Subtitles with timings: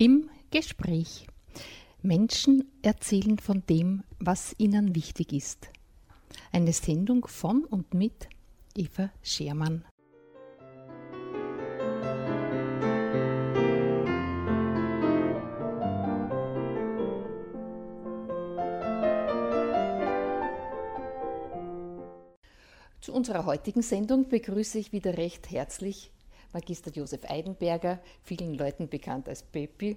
[0.00, 1.26] Im Gespräch.
[2.00, 5.68] Menschen erzählen von dem, was ihnen wichtig ist.
[6.52, 8.30] Eine Sendung von und mit
[8.74, 9.84] Eva Schermann.
[23.02, 26.10] Zu unserer heutigen Sendung begrüße ich wieder recht herzlich
[26.52, 29.96] Magister Josef Eidenberger, vielen Leuten bekannt als Pepi.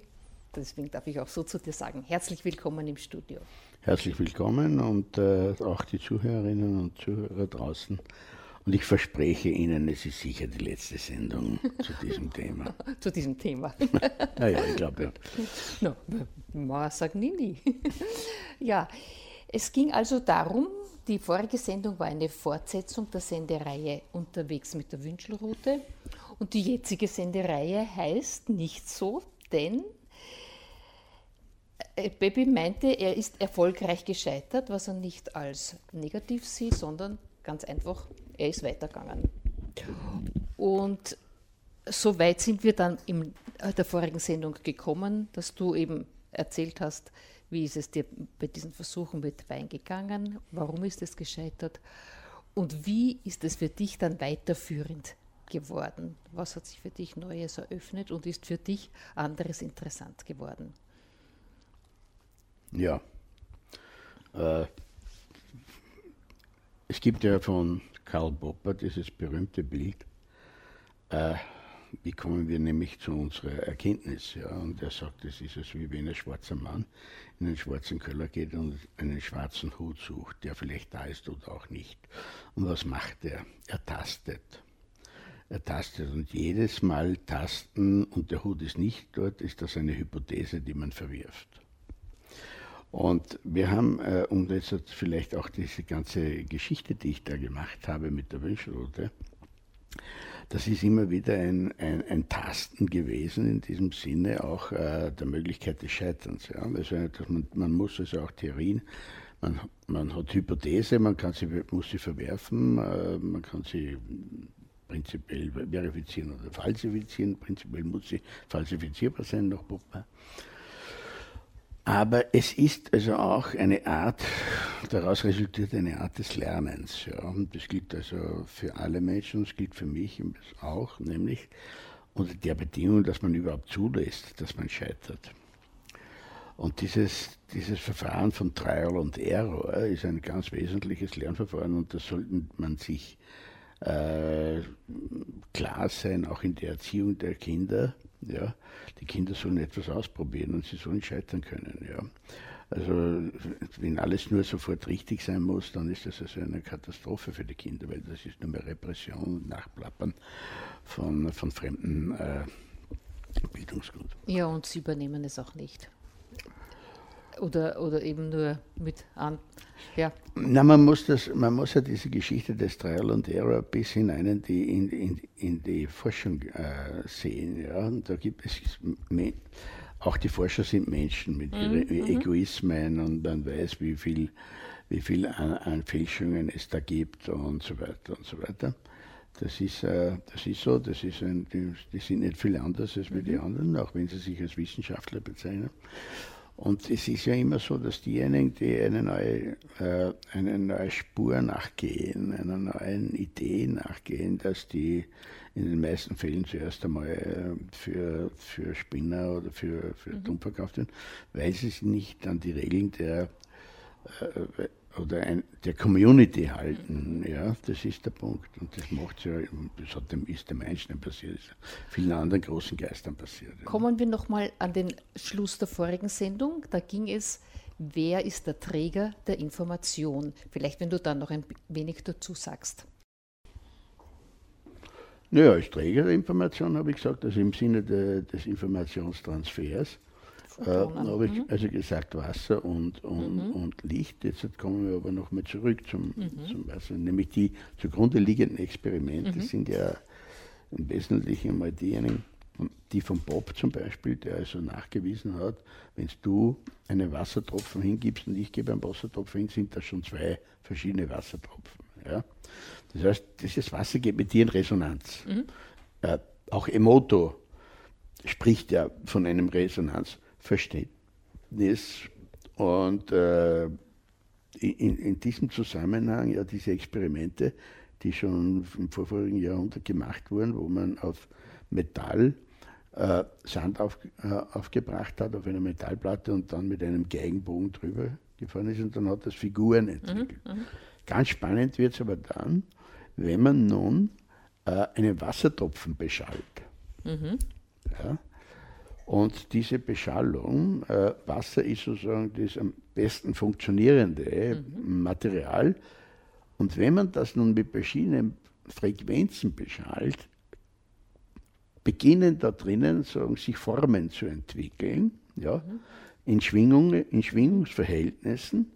[0.54, 2.04] Deswegen darf ich auch so zu dir sagen.
[2.06, 3.40] Herzlich willkommen im Studio.
[3.80, 7.98] Herzlich willkommen und äh, auch die Zuhörerinnen und Zuhörer draußen.
[8.66, 12.72] Und ich verspreche Ihnen, es ist sicher die letzte Sendung zu diesem Thema.
[13.00, 13.74] zu diesem Thema.
[14.38, 15.12] naja, ich glaube ja.
[15.80, 15.96] No,
[16.52, 17.58] man sagt nie, nie.
[18.60, 18.88] ja,
[19.48, 20.68] es ging also darum,
[21.06, 25.82] die vorige Sendung war eine Fortsetzung der Sendereihe Unterwegs mit der Wünschelroute.
[26.38, 29.84] Und die jetzige Sendereihe heißt nicht so, denn
[31.96, 37.64] äh, Baby meinte, er ist erfolgreich gescheitert, was er nicht als negativ sieht, sondern ganz
[37.64, 39.30] einfach, er ist weitergegangen.
[40.56, 41.16] Und
[41.86, 46.80] so weit sind wir dann in äh, der vorigen Sendung gekommen, dass du eben erzählt
[46.80, 47.12] hast,
[47.50, 48.04] wie ist es dir
[48.38, 51.80] bei diesen Versuchen mit Wein gegangen, warum ist es gescheitert
[52.54, 55.14] und wie ist es für dich dann weiterführend
[55.46, 56.16] geworden?
[56.32, 60.72] Was hat sich für dich Neues eröffnet und ist für dich anderes interessant geworden?
[62.72, 63.00] Ja.
[64.32, 64.66] Äh,
[66.88, 70.04] es gibt ja von Karl Popper dieses berühmte Bild,
[71.10, 71.34] äh,
[72.02, 74.34] wie kommen wir nämlich zu unserer Erkenntnis?
[74.34, 74.48] Ja?
[74.48, 76.86] Und er sagt, es ist es wie wenn ein schwarzer Mann
[77.38, 81.52] in einen schwarzen Keller geht und einen schwarzen Hut sucht, der vielleicht da ist oder
[81.52, 81.98] auch nicht.
[82.54, 83.44] Und was macht er?
[83.68, 84.63] Er tastet
[85.48, 86.10] ertastet.
[86.12, 90.74] Und jedes Mal tasten und der Hut ist nicht dort, ist das eine Hypothese, die
[90.74, 91.48] man verwirft.
[92.90, 97.88] Und wir haben, äh, und jetzt vielleicht auch diese ganze Geschichte, die ich da gemacht
[97.88, 99.10] habe mit der Wünschelroute,
[100.48, 105.26] das ist immer wieder ein, ein, ein, Tasten gewesen, in diesem Sinne auch äh, der
[105.26, 106.48] Möglichkeit des Scheiterns.
[106.48, 106.62] Ja.
[106.62, 106.96] Also,
[107.28, 108.82] man, man, muss also auch Theorien,
[109.40, 113.96] man, man hat Hypothese, man kann sie, muss sie verwerfen, äh, man kann sie
[114.94, 117.36] prinzipiell verifizieren oder falsifizieren.
[117.36, 120.06] Prinzipiell muss sie falsifizierbar sein nach Popper.
[121.84, 124.22] Aber es ist also auch eine Art,
[124.90, 127.06] daraus resultiert eine Art des Lernens.
[127.06, 127.24] Ja.
[127.24, 130.22] Und das gilt also für alle Menschen, das gilt für mich
[130.60, 131.48] auch, nämlich
[132.14, 135.32] unter der Bedingung, dass man überhaupt zulässt, dass man scheitert.
[136.56, 142.06] Und dieses, dieses Verfahren von Trial und Error ist ein ganz wesentliches Lernverfahren und das
[142.06, 143.18] sollte man sich
[143.80, 144.62] äh,
[145.52, 147.94] klar sein, auch in der Erziehung der Kinder.
[148.22, 148.54] Ja.
[149.00, 151.86] Die Kinder sollen etwas ausprobieren und sie sollen scheitern können.
[151.88, 152.02] Ja.
[152.70, 152.92] Also
[153.78, 157.54] wenn alles nur sofort richtig sein muss, dann ist das also eine Katastrophe für die
[157.54, 160.14] Kinder, weil das ist nur mehr Repression und Nachplappern
[160.82, 162.44] von, von fremden äh,
[163.52, 164.06] Bildungsgut.
[164.26, 165.90] Ja, und sie übernehmen es auch nicht.
[167.40, 169.38] Oder, oder eben nur mit an.
[169.96, 170.12] Ja.
[170.34, 174.26] Na, man muss, das, man muss ja diese Geschichte des Trial and Error bis hinein
[174.26, 177.64] in die, in, in, in die Forschung äh, sehen.
[177.64, 177.86] Ja?
[177.86, 178.60] Und da gibt es
[180.04, 182.20] auch die Forscher sind Menschen mit ihren mhm, mhm.
[182.20, 184.30] Egoismen und man weiß, wie viel,
[184.90, 188.74] wie viel an, an, Fälschungen es da gibt und so weiter und so weiter.
[189.40, 192.96] Das ist, äh, das ist so, das ist ein, die, die, sind nicht viel anders
[192.96, 193.24] als mhm.
[193.24, 195.70] die anderen, auch wenn sie sich als Wissenschaftler bezeichnen.
[196.56, 201.42] Und es ist ja immer so, dass diejenigen, die eine neue, äh, eine neue Spur
[201.42, 205.04] nachgehen, einer neuen Idee nachgehen, dass die
[205.56, 210.24] in den meisten Fällen zuerst einmal äh, für, für Spinner oder für, für mhm.
[210.24, 210.90] dumm verkauft werden,
[211.32, 213.28] weil sie sich nicht an die Regeln der
[214.20, 214.68] äh,
[214.98, 217.24] oder ein, der Community halten.
[217.28, 218.50] Ja, das ist der Punkt.
[218.60, 219.32] Und das macht ja,
[219.78, 221.54] das hat dem, ist dem Einstein passiert, ist
[221.88, 223.64] vielen anderen großen Geistern passiert.
[223.64, 226.64] Kommen wir nochmal an den Schluss der vorigen Sendung.
[226.70, 227.40] Da ging es,
[227.78, 230.32] wer ist der Träger der Information?
[230.50, 232.86] Vielleicht, wenn du da noch ein wenig dazu sagst.
[235.30, 239.98] Naja, als Träger der Information habe ich gesagt, also im Sinne de, des Informationstransfers
[240.58, 241.44] äh, habe ich mhm.
[241.48, 243.52] also gesagt Wasser und, und, mhm.
[243.52, 244.24] und Licht.
[244.24, 246.46] Jetzt kommen wir aber nochmal zurück zum, mhm.
[246.50, 246.94] zum Wasser.
[246.94, 249.42] Nämlich die zugrunde liegenden Experimente mhm.
[249.42, 249.96] sind ja
[250.70, 252.24] im Wesentlichen mal diejenigen,
[252.92, 255.56] die von Bob zum Beispiel, der also nachgewiesen hat,
[255.96, 256.56] wenn du
[256.88, 261.84] einen Wassertropfen hingibst und ich gebe einen Wassertropfen hin, sind das schon zwei verschiedene Wassertropfen.
[262.04, 262.24] Ja?
[262.92, 265.24] Das heißt, dieses Wasser geht mit dir in Resonanz.
[265.26, 265.44] Mhm.
[266.02, 266.18] Äh,
[266.50, 267.34] auch Emoto
[268.24, 269.48] spricht ja von einem
[270.44, 272.08] Resonanzverständnis
[272.56, 273.64] und äh,
[274.60, 277.52] in, in, diesem Zusammenhang ja diese Experimente,
[278.02, 281.28] die schon im vorvorigen Jahrhundert gemacht wurden, wo man auf
[281.70, 282.34] Metall
[282.92, 288.10] äh, Sand auf, äh, aufgebracht hat auf einer Metallplatte und dann mit einem Geigenbogen drüber
[288.36, 290.44] gefahren ist und dann hat das Figuren entwickelt.
[290.44, 290.64] Mhm, mhm.
[291.06, 292.62] Ganz spannend wird es aber dann,
[293.16, 294.10] wenn man nun
[294.64, 296.62] äh, einen Wassertropfen beschallt.
[297.02, 297.38] Mhm.
[298.02, 298.18] Ja,
[299.06, 305.02] und diese Beschallung, äh, Wasser ist sozusagen das am besten funktionierende mhm.
[305.02, 305.74] Material.
[306.56, 310.28] Und wenn man das nun mit verschiedenen Frequenzen beschallt,
[311.82, 315.80] beginnen da drinnen sagen, sich Formen zu entwickeln, ja, mhm.
[316.24, 318.70] in, Schwingungen, in Schwingungsverhältnissen,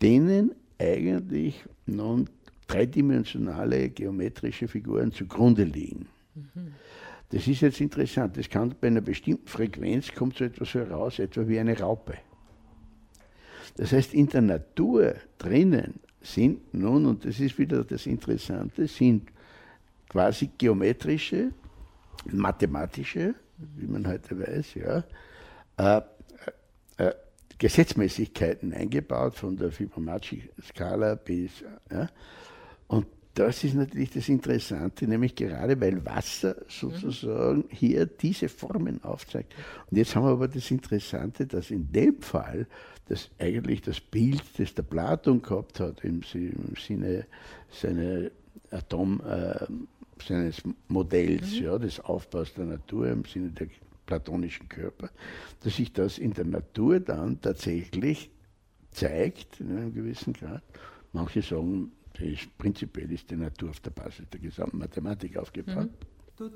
[0.00, 2.30] denen eigentlich nun
[2.66, 6.06] dreidimensionale geometrische Figuren zugrunde liegen.
[6.34, 6.72] Mhm.
[7.30, 8.36] Das ist jetzt interessant.
[8.36, 12.14] Das kann bei einer bestimmten Frequenz kommt so etwas heraus, etwa wie eine Raupe.
[13.76, 19.30] Das heißt, in der Natur drinnen sind nun, und das ist wieder das Interessante, sind
[20.08, 21.52] quasi geometrische,
[22.26, 23.34] mathematische,
[23.76, 25.04] wie man heute weiß, ja,
[25.78, 26.02] äh,
[26.98, 27.14] äh,
[27.58, 31.62] Gesetzmäßigkeiten eingebaut, von der Fibonacci-Skala bis.
[31.90, 32.08] Ja,
[32.88, 39.54] und das ist natürlich das Interessante, nämlich gerade weil Wasser sozusagen hier diese Formen aufzeigt.
[39.90, 42.66] Und jetzt haben wir aber das Interessante, dass in dem Fall
[43.08, 47.26] das eigentlich das Bild, das der Platon gehabt hat, im, Sinne
[47.70, 48.30] seiner
[48.70, 49.66] Atom, äh,
[50.22, 51.64] seines Modells, mhm.
[51.64, 53.68] ja, des Aufbaus der Natur, im Sinne der
[54.06, 55.10] platonischen Körper,
[55.62, 58.30] dass sich das in der Natur dann tatsächlich
[58.90, 60.62] zeigt, in einem gewissen Grad.
[61.12, 65.90] Manche sagen, ist, prinzipiell ist die Natur auf der Basis der gesamten Mathematik aufgebaut.
[66.38, 66.50] Mhm.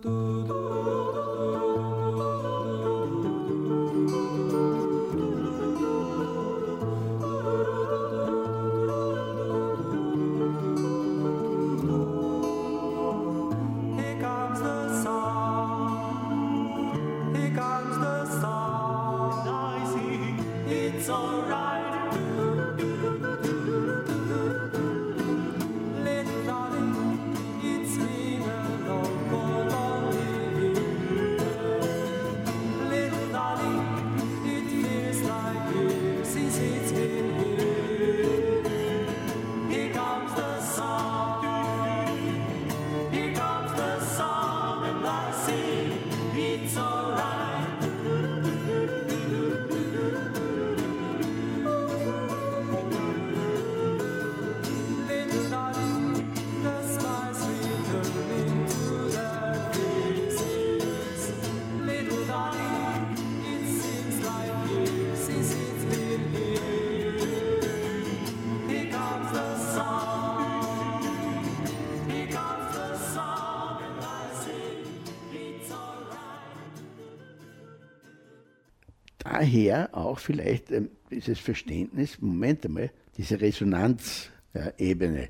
[79.44, 85.28] Daher auch vielleicht ähm, dieses Verständnis, Moment einmal, diese Resonanzebene.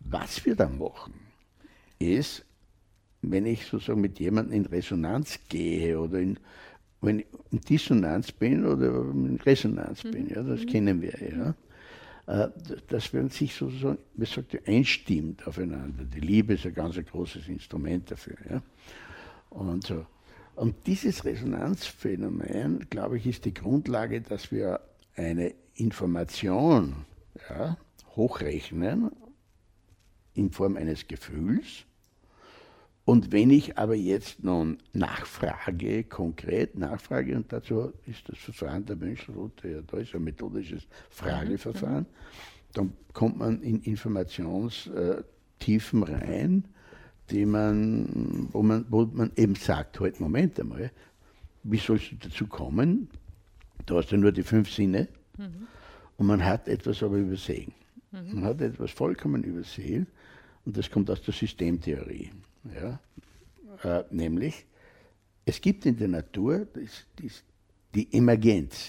[0.00, 1.14] Was wir da machen,
[1.98, 2.44] ist,
[3.22, 6.38] wenn ich sozusagen mit jemandem in Resonanz gehe oder in,
[7.00, 10.10] wenn ich in Dissonanz bin oder in Resonanz mhm.
[10.12, 10.66] bin, ja, das mhm.
[10.66, 11.54] kennen wir ja,
[12.26, 12.48] äh,
[12.86, 16.04] dass man sich sozusagen, wie sagt ihr, einstimmt aufeinander.
[16.04, 18.36] Die Liebe ist ein ganz großes Instrument dafür.
[18.48, 18.62] Ja.
[19.50, 20.06] Und so.
[20.58, 24.80] Und dieses Resonanzphänomen, glaube ich, ist die Grundlage, dass wir
[25.14, 27.06] eine Information
[27.48, 27.76] ja,
[28.16, 29.12] hochrechnen
[30.34, 31.84] in Form eines Gefühls.
[33.04, 38.96] Und wenn ich aber jetzt nun nachfrage, konkret nachfrage, und dazu ist das Verfahren der
[38.96, 42.72] Münchroute ja da, ist ein methodisches Frageverfahren, mhm.
[42.72, 46.64] dann kommt man in Informationstiefen rein
[47.30, 50.90] die man, wo man, wo man eben sagt, halt, Moment einmal,
[51.62, 53.08] wie sollst du dazu kommen?
[53.86, 55.66] Du hast ja nur die fünf Sinne mhm.
[56.16, 57.72] und man hat etwas aber übersehen.
[58.10, 58.34] Mhm.
[58.34, 60.06] Man hat etwas vollkommen übersehen
[60.64, 62.30] und das kommt aus der Systemtheorie.
[62.74, 63.00] Ja?
[63.82, 64.66] Äh, nämlich,
[65.44, 67.42] es gibt in der Natur das, das,
[67.94, 68.88] die Emergenz.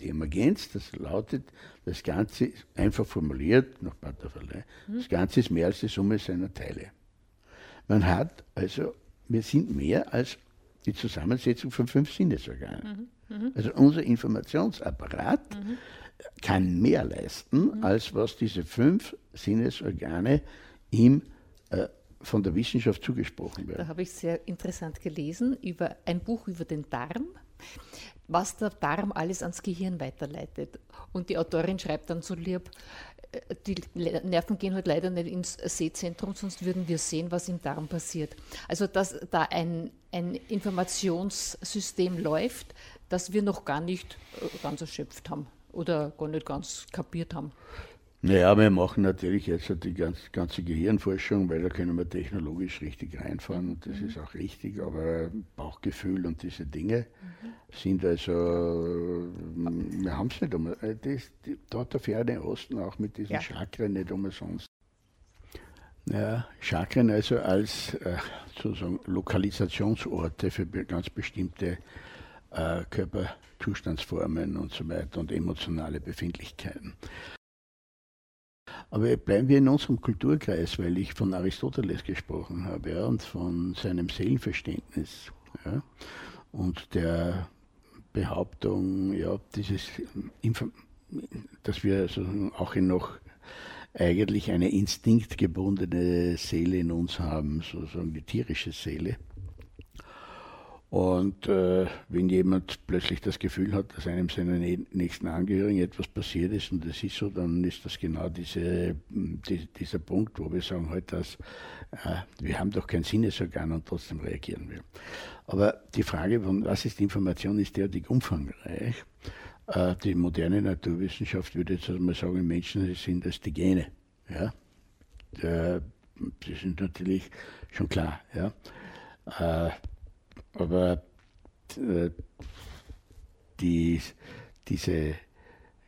[0.00, 1.44] Die Emergenz, das lautet,
[1.84, 4.96] das Ganze einfach formuliert, nach Butterfly, mhm.
[4.96, 6.90] das Ganze ist mehr als die Summe seiner Teile.
[7.88, 8.94] Man hat also,
[9.28, 10.38] wir sind mehr als
[10.86, 13.08] die Zusammensetzung von fünf Sinnesorganen.
[13.28, 13.36] Mhm.
[13.36, 13.52] Mhm.
[13.54, 15.78] Also unser Informationsapparat mhm.
[16.42, 17.84] kann mehr leisten, mhm.
[17.84, 20.42] als was diese fünf Sinnesorgane
[20.90, 21.22] ihm
[21.70, 21.88] äh,
[22.20, 23.78] von der Wissenschaft zugesprochen werden.
[23.78, 27.26] Da habe ich sehr interessant gelesen über ein Buch über den Darm,
[28.28, 30.80] was der Darm alles ans Gehirn weiterleitet.
[31.12, 32.70] Und die Autorin schreibt dann so lieb,
[33.66, 37.88] die Nerven gehen halt leider nicht ins Sehzentrum, sonst würden wir sehen, was im Darm
[37.88, 38.36] passiert.
[38.68, 42.74] Also dass da ein, ein Informationssystem läuft,
[43.08, 47.52] das wir noch gar nicht äh, ganz erschöpft haben oder gar nicht ganz kapiert haben.
[48.26, 53.20] Naja, wir machen natürlich jetzt die ganze, ganze Gehirnforschung, weil da können wir technologisch richtig
[53.20, 54.08] reinfahren und das mhm.
[54.08, 57.04] ist auch richtig, aber Bauchgefühl und diese Dinge
[57.42, 57.48] mhm.
[57.70, 62.98] sind also, wir haben es nicht um, äh, das, die, dort der Ferne Osten auch
[62.98, 63.42] mit diesen ja.
[63.42, 64.64] Chakren nicht umsonst.
[66.06, 68.16] Ja, Chakren also als äh,
[68.56, 71.76] sozusagen Lokalisationsorte für ganz bestimmte
[72.52, 76.94] äh, Körperzustandsformen und so weiter und emotionale Befindlichkeiten.
[78.90, 83.74] Aber bleiben wir in unserem Kulturkreis, weil ich von Aristoteles gesprochen habe ja, und von
[83.74, 85.32] seinem Seelenverständnis
[85.64, 85.82] ja,
[86.52, 87.48] und der
[88.12, 89.88] Behauptung, ja, dieses,
[91.62, 92.24] dass wir also
[92.56, 93.18] auch noch
[93.92, 99.16] eigentlich eine instinktgebundene Seele in uns haben, sozusagen die tierische Seele.
[100.90, 104.58] Und äh, wenn jemand plötzlich das Gefühl hat, dass einem seiner
[104.92, 109.66] nächsten Angehörigen etwas passiert ist und das ist so, dann ist das genau diese, die,
[109.66, 111.36] dieser Punkt, wo wir sagen halt, dass
[111.90, 114.82] äh, wir haben doch kein Sinnesorgan und trotzdem reagieren wir.
[115.48, 119.04] Aber die Frage von was ist Information ist derartig umfangreich.
[119.66, 123.86] Äh, die moderne Naturwissenschaft würde jetzt einmal sagen, Menschen sind das die Gene.
[124.28, 124.52] Ja?
[125.32, 125.82] das
[126.48, 127.28] ist natürlich
[127.72, 128.20] schon klar.
[128.32, 128.52] Ja?
[130.54, 131.02] Aber
[131.76, 132.10] äh,
[133.60, 134.00] die,
[134.68, 135.14] diese,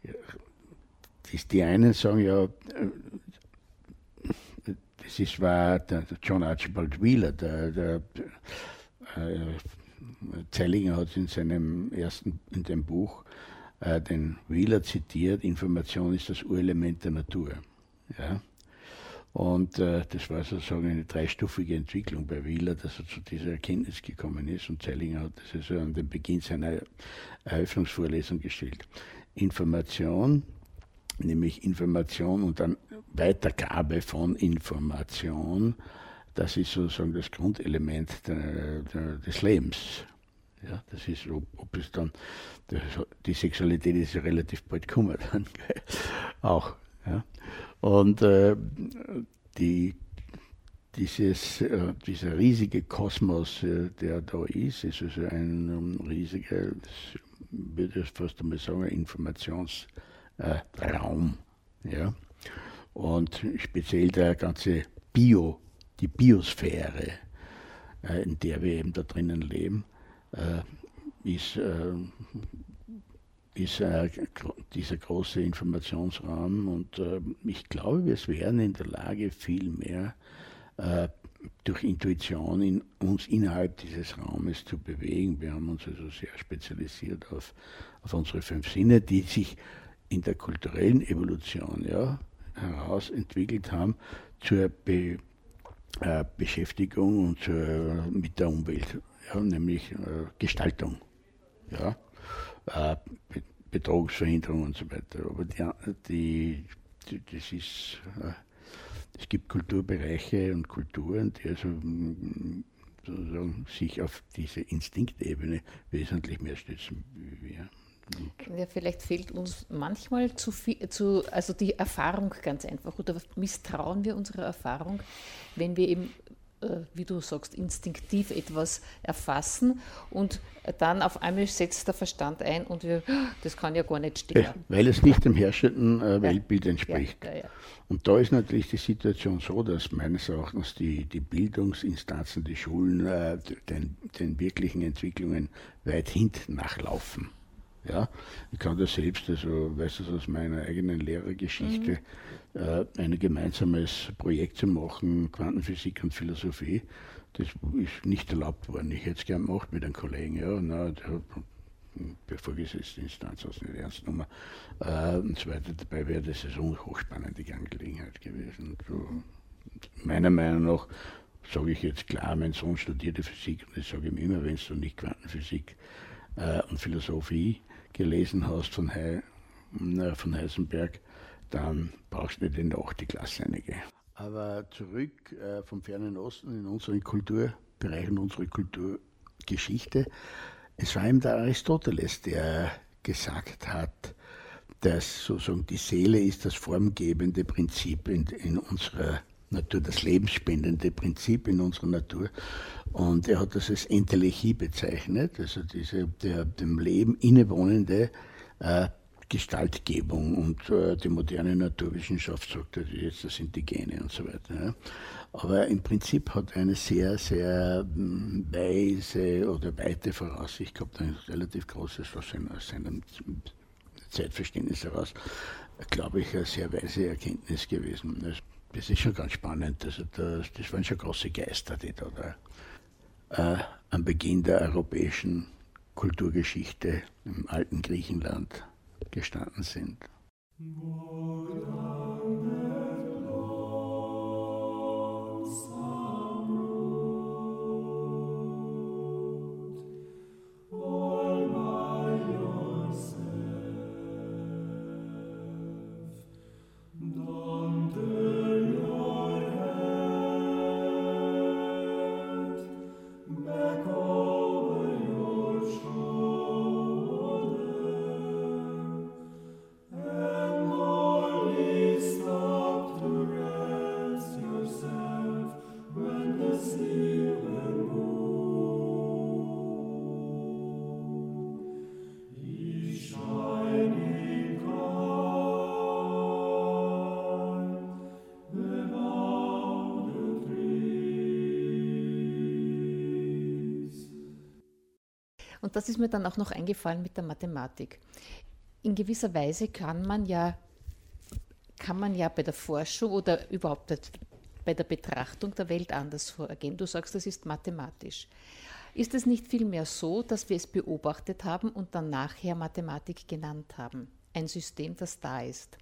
[0.03, 2.49] die, die einen sagen ja, äh,
[5.03, 8.03] das ist, war der John Archibald Wheeler, der, der
[9.17, 9.57] äh,
[10.51, 13.25] Zellinger hat in seinem ersten, in dem Buch
[13.81, 17.53] äh, den Wheeler zitiert, Information ist das Urelement der Natur.
[18.19, 18.41] Ja?
[19.37, 24.01] Und äh, das war sozusagen eine dreistufige Entwicklung bei Wieler, dass er zu dieser Erkenntnis
[24.01, 24.71] gekommen ist.
[24.71, 26.79] Und Zeilinger hat das also an den Beginn seiner
[27.45, 28.89] Eröffnungsvorlesung gestellt.
[29.35, 30.43] Information,
[31.19, 32.79] nämlich Information und dann
[33.13, 35.75] Weitergabe von Information,
[36.35, 40.07] das ist sozusagen das Grundelement des Lebens.
[40.63, 42.11] Ja, das ist, ob, ob es dann,
[43.27, 45.45] die Sexualität ist ja relativ bald gekommen dann,
[46.41, 46.75] auch.
[47.81, 48.57] Und äh,
[49.59, 49.95] die,
[50.97, 56.73] dieses, äh, dieser riesige Kosmos, äh, der da ist, ist also ein um, riesiger,
[57.51, 61.35] würde ich fast einmal sagen, Informationsraum.
[61.85, 62.15] ja?
[62.95, 65.61] Und speziell der ganze Bio,
[66.01, 67.13] die Biosphäre,
[68.03, 69.85] äh, in der wir eben da drinnen leben,
[70.33, 70.63] äh,
[71.25, 71.93] ist äh,
[73.59, 74.09] ist äh,
[74.75, 80.15] dieser große Informationsraum und äh, ich glaube, wir werden in der Lage, viel mehr
[80.77, 81.09] äh,
[81.65, 85.41] durch Intuition in uns innerhalb dieses Raumes zu bewegen.
[85.41, 87.55] Wir haben uns also sehr spezialisiert auf,
[88.03, 89.57] auf unsere fünf Sinne, die sich
[90.09, 92.19] in der kulturellen Evolution ja,
[92.55, 93.97] heraus entwickelt haben
[94.41, 95.19] zur Be,
[96.01, 98.99] äh, Beschäftigung und zur, mit der Umwelt,
[99.33, 100.99] ja, nämlich äh, Gestaltung.
[101.71, 101.97] Ja
[102.67, 102.97] äh,
[103.71, 105.21] Betrugsverhinderung und so weiter.
[105.29, 105.71] Aber die,
[106.09, 106.65] die,
[107.11, 108.33] die das ist, äh,
[109.19, 112.65] es gibt Kulturbereiche und Kulturen, die also mm,
[113.05, 117.69] sozusagen sich auf diese Instinktebene wesentlich mehr stützen wie wir.
[118.57, 124.05] Ja, vielleicht fehlt uns manchmal zu viel, zu, also die Erfahrung ganz einfach oder misstrauen
[124.05, 125.01] wir unserer Erfahrung,
[125.57, 126.15] wenn wir eben
[126.95, 130.41] wie du sagst, instinktiv etwas erfassen und
[130.79, 133.03] dann auf einmal setzt der Verstand ein und wir,
[133.43, 134.45] das kann ja gar nicht stimmen.
[134.45, 137.23] Ja, weil es nicht dem herrschenden äh, Weltbild entspricht.
[137.25, 137.45] Ja, ja,
[137.89, 143.07] und da ist natürlich die Situation so, dass meines Erachtens die, die Bildungsinstanzen, die Schulen
[143.07, 145.51] äh, den, den wirklichen Entwicklungen
[145.85, 147.31] weit hinten nachlaufen.
[147.89, 148.09] Ja,
[148.53, 151.99] ich kann das selbst, also weiß das aus meiner eigenen Lehrergeschichte,
[152.55, 152.61] mhm.
[152.61, 156.83] äh, ein gemeinsames Projekt zu machen, Quantenphysik und Philosophie.
[157.35, 158.91] Das ist nicht erlaubt worden.
[158.91, 161.21] Ich hätte es gern gemacht mit einem Kollegen, ja, na, der
[162.27, 164.27] bei vorgesetzten Instanz aus der Ernstnummer.
[164.81, 165.73] Äh, und so weiter.
[165.73, 168.77] Dabei wäre das eine hochspannende Angelegenheit gewesen.
[168.89, 169.23] So,
[170.05, 170.87] meiner Meinung nach
[171.53, 174.75] sage ich jetzt klar, mein Sohn studierte Physik und ich sage ihm immer, wenn du
[174.75, 175.77] nicht Quantenphysik
[176.37, 177.61] äh, und Philosophie
[177.97, 179.21] gelesen hast von, He,
[180.15, 181.01] von Heisenberg,
[181.51, 183.09] dann brauchst du nicht in der 8.
[183.09, 183.77] Klasse einige.
[184.15, 190.07] Aber zurück äh, vom fernen Osten in unseren Kulturbereich und unsere Kulturgeschichte.
[190.77, 192.71] Es war eben der Aristoteles, der
[193.03, 194.15] gesagt hat,
[194.81, 201.49] dass sozusagen die Seele ist das formgebende Prinzip in, in unserer Natur, das lebensspendende Prinzip
[201.49, 202.31] in unserer Natur.
[202.93, 208.11] Und er hat das als Entelechie bezeichnet, also diese der, dem Leben innewohnende
[208.59, 208.89] äh,
[209.29, 210.37] Gestaltgebung.
[210.37, 214.55] Und äh, die moderne Naturwissenschaft sagt also jetzt, das sind die Gene und so weiter.
[214.55, 214.75] Ja.
[215.33, 221.17] Aber im Prinzip hat er eine sehr, sehr hm, weise oder weite Voraussicht gehabt, ein
[221.29, 223.03] relativ großes aus seinem
[224.11, 225.13] Zeitverständnis heraus,
[225.91, 228.19] glaube ich, eine sehr weise Erkenntnis gewesen.
[228.23, 228.39] Das
[228.79, 229.85] ist schon ganz spannend.
[229.85, 232.07] Also das, das waren schon große Geister, die da,
[233.31, 235.47] da äh, am Beginn der europäischen
[235.95, 238.65] Kulturgeschichte im alten Griechenland
[239.11, 239.99] gestanden sind.
[295.61, 297.99] Und das ist mir dann auch noch eingefallen mit der Mathematik.
[298.83, 300.57] In gewisser Weise kann man ja,
[301.79, 303.93] kann man ja bei der Forschung oder überhaupt
[304.65, 306.77] bei der Betrachtung der Welt anders vorgehen.
[306.77, 308.29] Du sagst, das ist mathematisch.
[308.95, 313.77] Ist es nicht vielmehr so, dass wir es beobachtet haben und dann nachher Mathematik genannt
[313.77, 314.09] haben?
[314.33, 315.77] Ein System, das da ist.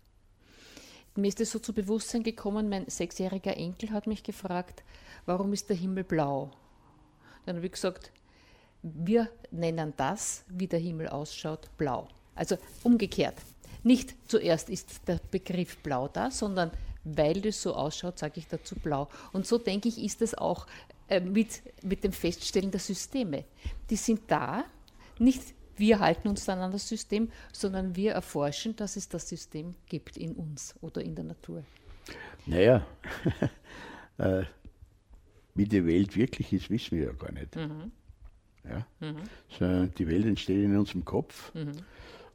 [1.17, 4.83] Mir ist es so zu Bewusstsein gekommen, mein sechsjähriger Enkel hat mich gefragt,
[5.27, 6.51] warum ist der Himmel blau?
[7.47, 8.11] Dann habe ich gesagt,
[8.85, 12.07] wir nennen das, wie der Himmel ausschaut, blau.
[12.35, 13.35] Also umgekehrt.
[13.83, 16.70] Nicht zuerst ist der Begriff blau da, sondern
[17.05, 19.09] weil das so ausschaut, sage ich dazu blau.
[19.33, 20.66] Und so denke ich, ist es auch
[21.09, 23.44] äh, mit, mit dem Feststellen der Systeme.
[23.90, 24.64] Die sind da,
[25.18, 29.75] nicht wir halten uns dann an das System, sondern wir erforschen, dass es das System
[29.88, 31.64] gibt in uns oder in der Natur.
[32.47, 32.87] Naja,
[34.18, 34.44] äh,
[35.55, 37.57] wie die Welt wirklich ist, wissen wir ja gar nicht.
[37.57, 37.90] Mhm.
[38.68, 38.87] Ja?
[39.00, 39.16] Mhm.
[39.48, 41.55] So, die Welt entsteht in unserem Kopf.
[41.55, 41.72] Mhm.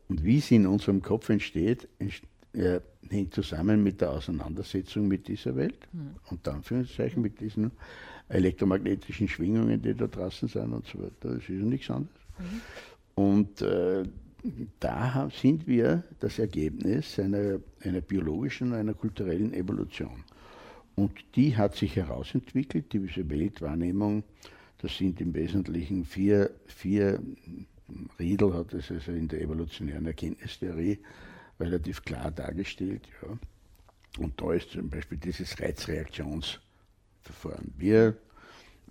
[0.08, 5.28] Und wie sie in unserem Kopf entsteht, entsteht äh, hängt zusammen mit der Auseinandersetzung mit
[5.28, 6.16] dieser Welt mhm.
[6.30, 7.72] und Anführungszeichen mit diesen
[8.28, 11.36] elektromagnetischen Schwingungen, die da draußen sind und so weiter.
[11.36, 12.20] Das ist nichts anderes.
[12.38, 12.62] Mhm.
[13.16, 14.04] Und äh,
[14.80, 20.24] da sind wir das Ergebnis einer, einer biologischen, einer kulturellen Evolution.
[20.96, 24.24] Und die hat sich herausentwickelt, diese Weltwahrnehmung
[24.82, 27.22] das sind im Wesentlichen vier, vier
[28.20, 31.00] Riedel, hat es also in der evolutionären Erkenntnistheorie
[31.60, 33.08] relativ klar dargestellt.
[33.22, 33.38] Ja.
[34.18, 37.74] Und da ist zum Beispiel dieses Reizreaktionsverfahren.
[37.78, 38.18] Wir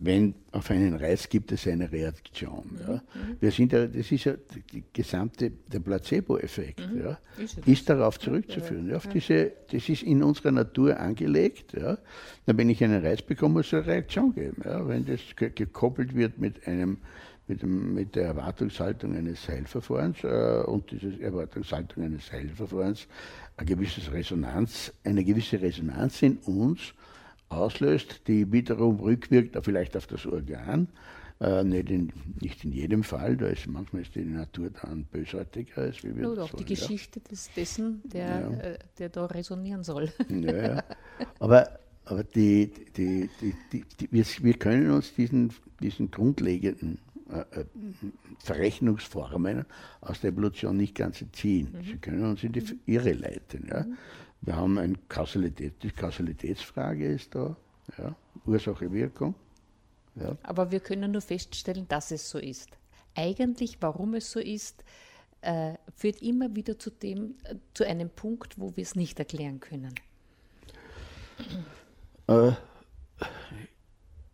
[0.01, 2.79] wenn auf einen Reiz gibt es eine Reaktion.
[2.87, 2.95] Ja.
[2.95, 3.37] Mhm.
[3.41, 4.35] Wir sind ja, das ist ja
[4.73, 7.01] die gesamte, der Placebo-Effekt, mhm.
[7.01, 8.89] ja, ist, ist, darauf zurückzuführen.
[8.89, 11.73] Ja, auf diese, das ist in unserer Natur angelegt.
[11.73, 11.99] Ja.
[12.47, 14.63] wenn ich einen Reiz bekomme, muss es eine Reaktion geben.
[14.65, 14.87] Ja.
[14.87, 16.99] Wenn das gekoppelt wird mit einem
[17.49, 23.09] mit, dem, mit der Erwartungshaltung eines Heilverfahrens äh, und diese Erwartungshaltung eines Heilverfahrens
[23.57, 26.93] eine gewisse Resonanz, eine gewisse Resonanz in uns
[27.49, 30.89] auslöst, die wiederum rückwirkt vielleicht auf das Organ.
[31.41, 35.83] Äh, nicht, in, nicht in jedem Fall, da ist manchmal ist die Natur dann bösartiger
[35.83, 36.69] als wir Oder auch die ja.
[36.71, 38.51] Geschichte des, dessen, der, ja.
[38.59, 40.13] äh, der da resonieren soll.
[40.29, 40.85] Ja, ja.
[41.39, 46.99] Aber, aber die, die, die, die, wir, wir können uns diesen, diesen grundlegenden
[47.31, 47.65] äh, äh,
[48.39, 49.67] Verrechnungsformen
[50.01, 51.69] aus der Evolution nicht ganz entziehen.
[51.73, 51.85] Mhm.
[51.85, 53.69] Sie können uns in die Irre leiten.
[53.69, 53.83] Ja?
[53.83, 53.97] Mhm.
[54.41, 57.57] Wir haben eine Kausalität, die Kausalitätsfrage ist da,
[57.99, 58.15] ja,
[58.47, 59.35] Ursache, Wirkung.
[60.15, 60.37] Ja.
[60.43, 62.71] Aber wir können nur feststellen, dass es so ist.
[63.15, 64.85] Eigentlich, warum es so ist,
[65.41, 69.61] äh, führt immer wieder zu, dem, äh, zu einem Punkt, wo wir es nicht erklären
[69.61, 69.95] können.
[72.27, 72.53] Äh,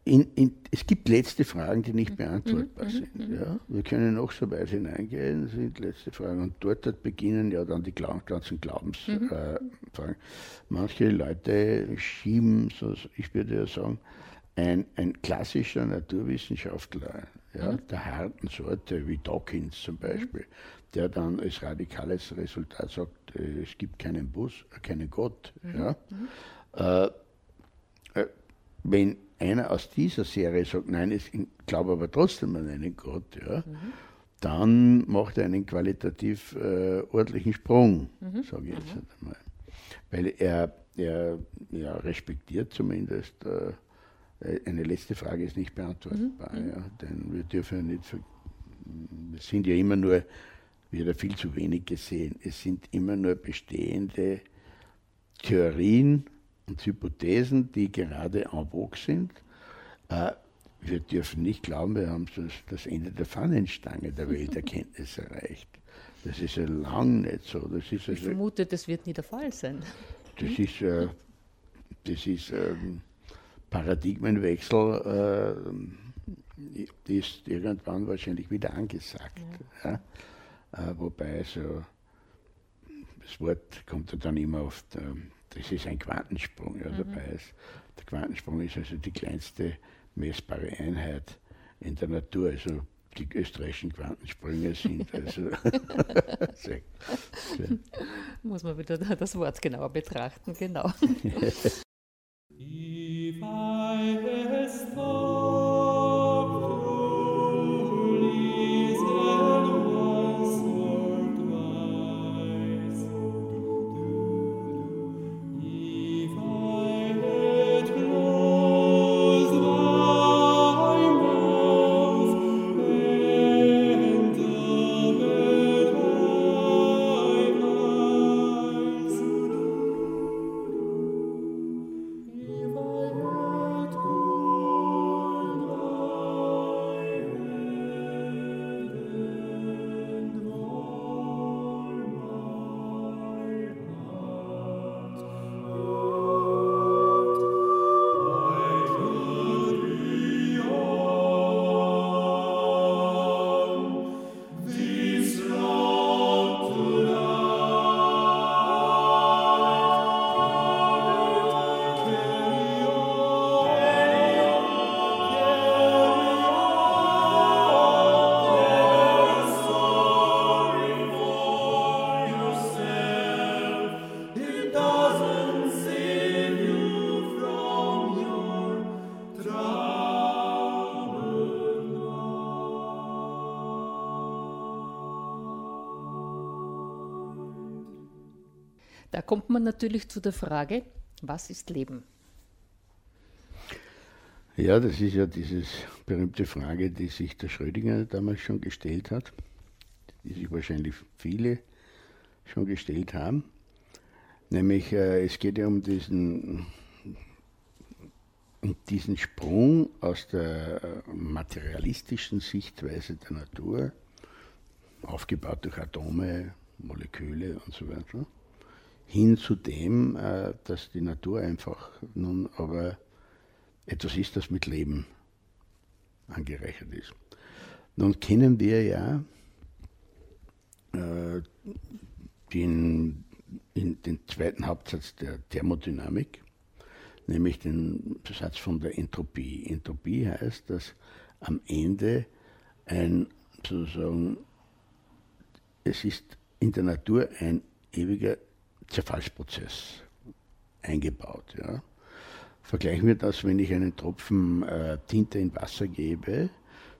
[0.04, 3.14] in, in, es gibt letzte Fragen, die nicht beantwortbar mhm, sind.
[3.14, 3.34] Mhm.
[3.34, 3.60] Ja.
[3.68, 6.42] Wir können noch so weit hineingehen, sind letzte Fragen.
[6.42, 9.28] Und dort beginnen ja dann die ganzen Glaubensfragen.
[9.28, 10.04] Mhm.
[10.04, 10.14] Äh,
[10.68, 13.98] Manche Leute schieben, so, ich würde ja sagen,
[14.56, 17.86] ein, ein klassischer Naturwissenschaftler ja, mhm.
[17.88, 20.44] der harten Sorte, wie Dawkins zum Beispiel,
[20.94, 25.52] der dann als radikales Resultat sagt, äh, es gibt keinen Bus, äh, keinen Gott.
[25.62, 25.78] Mhm.
[25.78, 25.96] Ja.
[26.10, 26.28] Mhm.
[26.76, 28.26] Äh, äh,
[28.82, 31.30] wenn einer aus dieser Serie sagt, nein, ich
[31.66, 33.92] glaube aber trotzdem an einen Gott, ja, mhm.
[34.40, 38.42] dann macht er einen qualitativ äh, ordentlichen Sprung, mhm.
[38.42, 39.02] sage ich jetzt mhm.
[39.20, 39.36] einmal.
[40.10, 41.38] Weil er, er
[41.70, 43.72] ja, respektiert zumindest äh,
[44.66, 46.68] eine letzte Frage ist nicht beantwortbar, mhm.
[46.68, 48.16] ja, denn wir dürfen ja nicht,
[49.36, 50.22] es sind ja immer nur,
[50.90, 54.40] wird ja viel zu wenig gesehen, es sind immer nur bestehende
[55.42, 56.24] Theorien
[56.66, 59.32] und Hypothesen, die gerade en vogue sind.
[60.08, 60.32] Äh,
[60.80, 65.68] wir dürfen nicht glauben, wir haben das, das Ende der Pfannenstange der Welterkenntnis erreicht.
[66.24, 67.60] Das ist ja lang nicht so.
[67.60, 69.82] Das ist also, ich vermute, das wird nie der Fall sein.
[70.38, 71.08] Das ist, äh,
[72.04, 73.00] das ist ähm,
[73.70, 75.56] Paradigmenwechsel
[77.06, 79.40] äh, ist irgendwann wahrscheinlich wieder angesagt.
[79.82, 80.00] Ja.
[80.72, 80.90] Ja?
[80.90, 81.84] Äh, wobei so
[83.20, 84.96] das Wort kommt dann immer oft,
[85.54, 86.80] das ist ein Quantensprung.
[86.80, 86.98] Ja, mhm.
[86.98, 87.54] dabei ist,
[87.96, 89.76] der Quantensprung ist also die kleinste
[90.14, 91.38] messbare Einheit
[91.80, 92.50] in der Natur.
[92.50, 92.82] Also
[93.18, 95.08] die österreichischen Quantensprünge sind.
[95.14, 95.50] Also
[96.54, 96.80] sehr,
[97.56, 97.78] sehr.
[98.42, 100.92] Muss man wieder das Wort genauer betrachten, genau.
[104.96, 105.43] Da
[189.26, 190.82] kommt man natürlich zu der Frage,
[191.22, 192.02] was ist Leben?
[194.56, 195.64] Ja, das ist ja diese
[196.06, 199.32] berühmte Frage, die sich der Schrödinger damals schon gestellt hat,
[200.22, 201.58] die sich wahrscheinlich viele
[202.44, 203.44] schon gestellt haben.
[204.50, 206.66] Nämlich, äh, es geht ja um diesen,
[208.60, 213.92] um diesen Sprung aus der materialistischen Sichtweise der Natur,
[215.02, 218.24] aufgebaut durch Atome, Moleküle und so weiter,
[219.06, 222.98] hin zu dem, äh, dass die Natur einfach nun aber
[223.86, 225.06] etwas ist, das mit Leben
[226.28, 227.12] angereichert ist.
[227.96, 229.22] Nun kennen wir ja
[230.92, 231.42] äh,
[232.52, 233.24] den,
[233.74, 236.42] den zweiten Hauptsatz der Thermodynamik,
[237.26, 239.66] nämlich den Satz von der Entropie.
[239.66, 240.94] Entropie heißt, dass
[241.40, 242.26] am Ende
[242.86, 244.38] ein sozusagen,
[245.84, 247.62] es ist in der Natur ein
[247.92, 248.36] ewiger
[248.88, 250.02] Zerfallsprozess
[250.82, 251.54] eingebaut.
[251.58, 251.82] Ja.
[252.62, 256.50] Vergleichen wir das, wenn ich einen Tropfen äh, Tinte in Wasser gebe,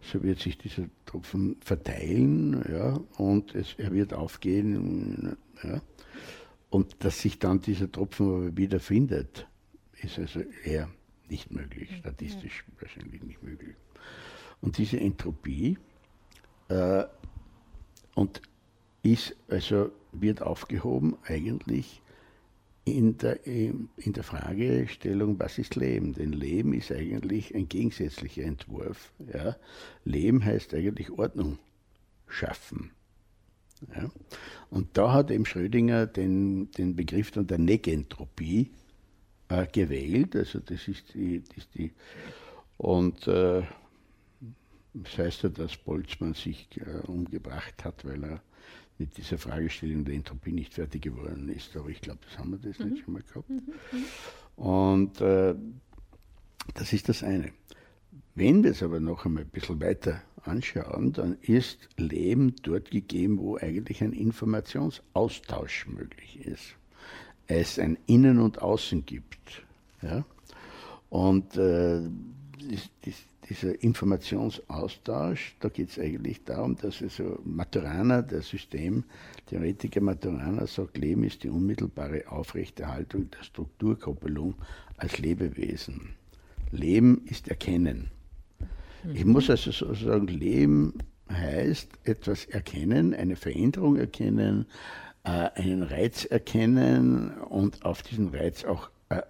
[0.01, 5.37] so wird sich dieser Tropfen verteilen ja, und es, er wird aufgehen.
[5.63, 5.81] Ja.
[6.71, 9.47] Und dass sich dann dieser Tropfen wieder findet,
[10.03, 10.91] ist also eher
[11.29, 12.83] nicht möglich, statistisch ja.
[12.83, 13.77] wahrscheinlich nicht möglich.
[14.61, 15.79] Und diese Entropie
[16.69, 17.05] äh,
[18.15, 18.43] und
[19.05, 22.01] ist also wird aufgehoben eigentlich
[22.85, 26.13] in der, in der Fragestellung, was ist Leben?
[26.13, 29.13] Denn Leben ist eigentlich ein gegensätzlicher Entwurf.
[29.33, 29.57] Ja?
[30.05, 31.59] Leben heißt eigentlich Ordnung
[32.27, 32.91] schaffen.
[33.95, 34.11] Ja?
[34.71, 38.71] Und da hat eben Schrödinger den, den Begriff dann der Negentropie
[39.49, 40.37] äh, gewählt.
[40.37, 41.93] Also das ist die, das ist die
[42.77, 43.63] Und äh,
[44.93, 48.43] das heißt ja, dass Boltzmann sich äh, umgebracht hat, weil er
[48.99, 51.77] mit dieser Fragestellung der Entropie nicht fertig geworden ist.
[51.77, 52.93] Aber ich glaube, das haben wir das mhm.
[52.93, 53.51] nicht schon mal gehabt.
[53.51, 53.63] Mhm.
[54.57, 55.55] Und äh,
[56.75, 57.53] das ist das eine.
[58.35, 63.39] Wenn wir es aber noch einmal ein bisschen weiter anschauen, dann ist Leben dort gegeben,
[63.39, 66.75] wo eigentlich ein Informationsaustausch möglich ist.
[67.47, 69.63] Es ein Innen und Außen gibt.
[70.03, 70.25] Ja?
[71.11, 72.01] Und äh,
[73.49, 81.25] dieser Informationsaustausch, da geht es eigentlich darum, dass also Maturana, der Systemtheoretiker Maturana sagt, Leben
[81.25, 84.55] ist die unmittelbare Aufrechterhaltung der Strukturkoppelung
[84.97, 86.15] als Lebewesen.
[86.71, 88.11] Leben ist Erkennen.
[89.13, 90.95] Ich muss also sozusagen, Leben
[91.31, 94.67] heißt etwas erkennen, eine Veränderung erkennen,
[95.25, 99.23] äh, einen Reiz erkennen und auf diesen Reiz auch äh,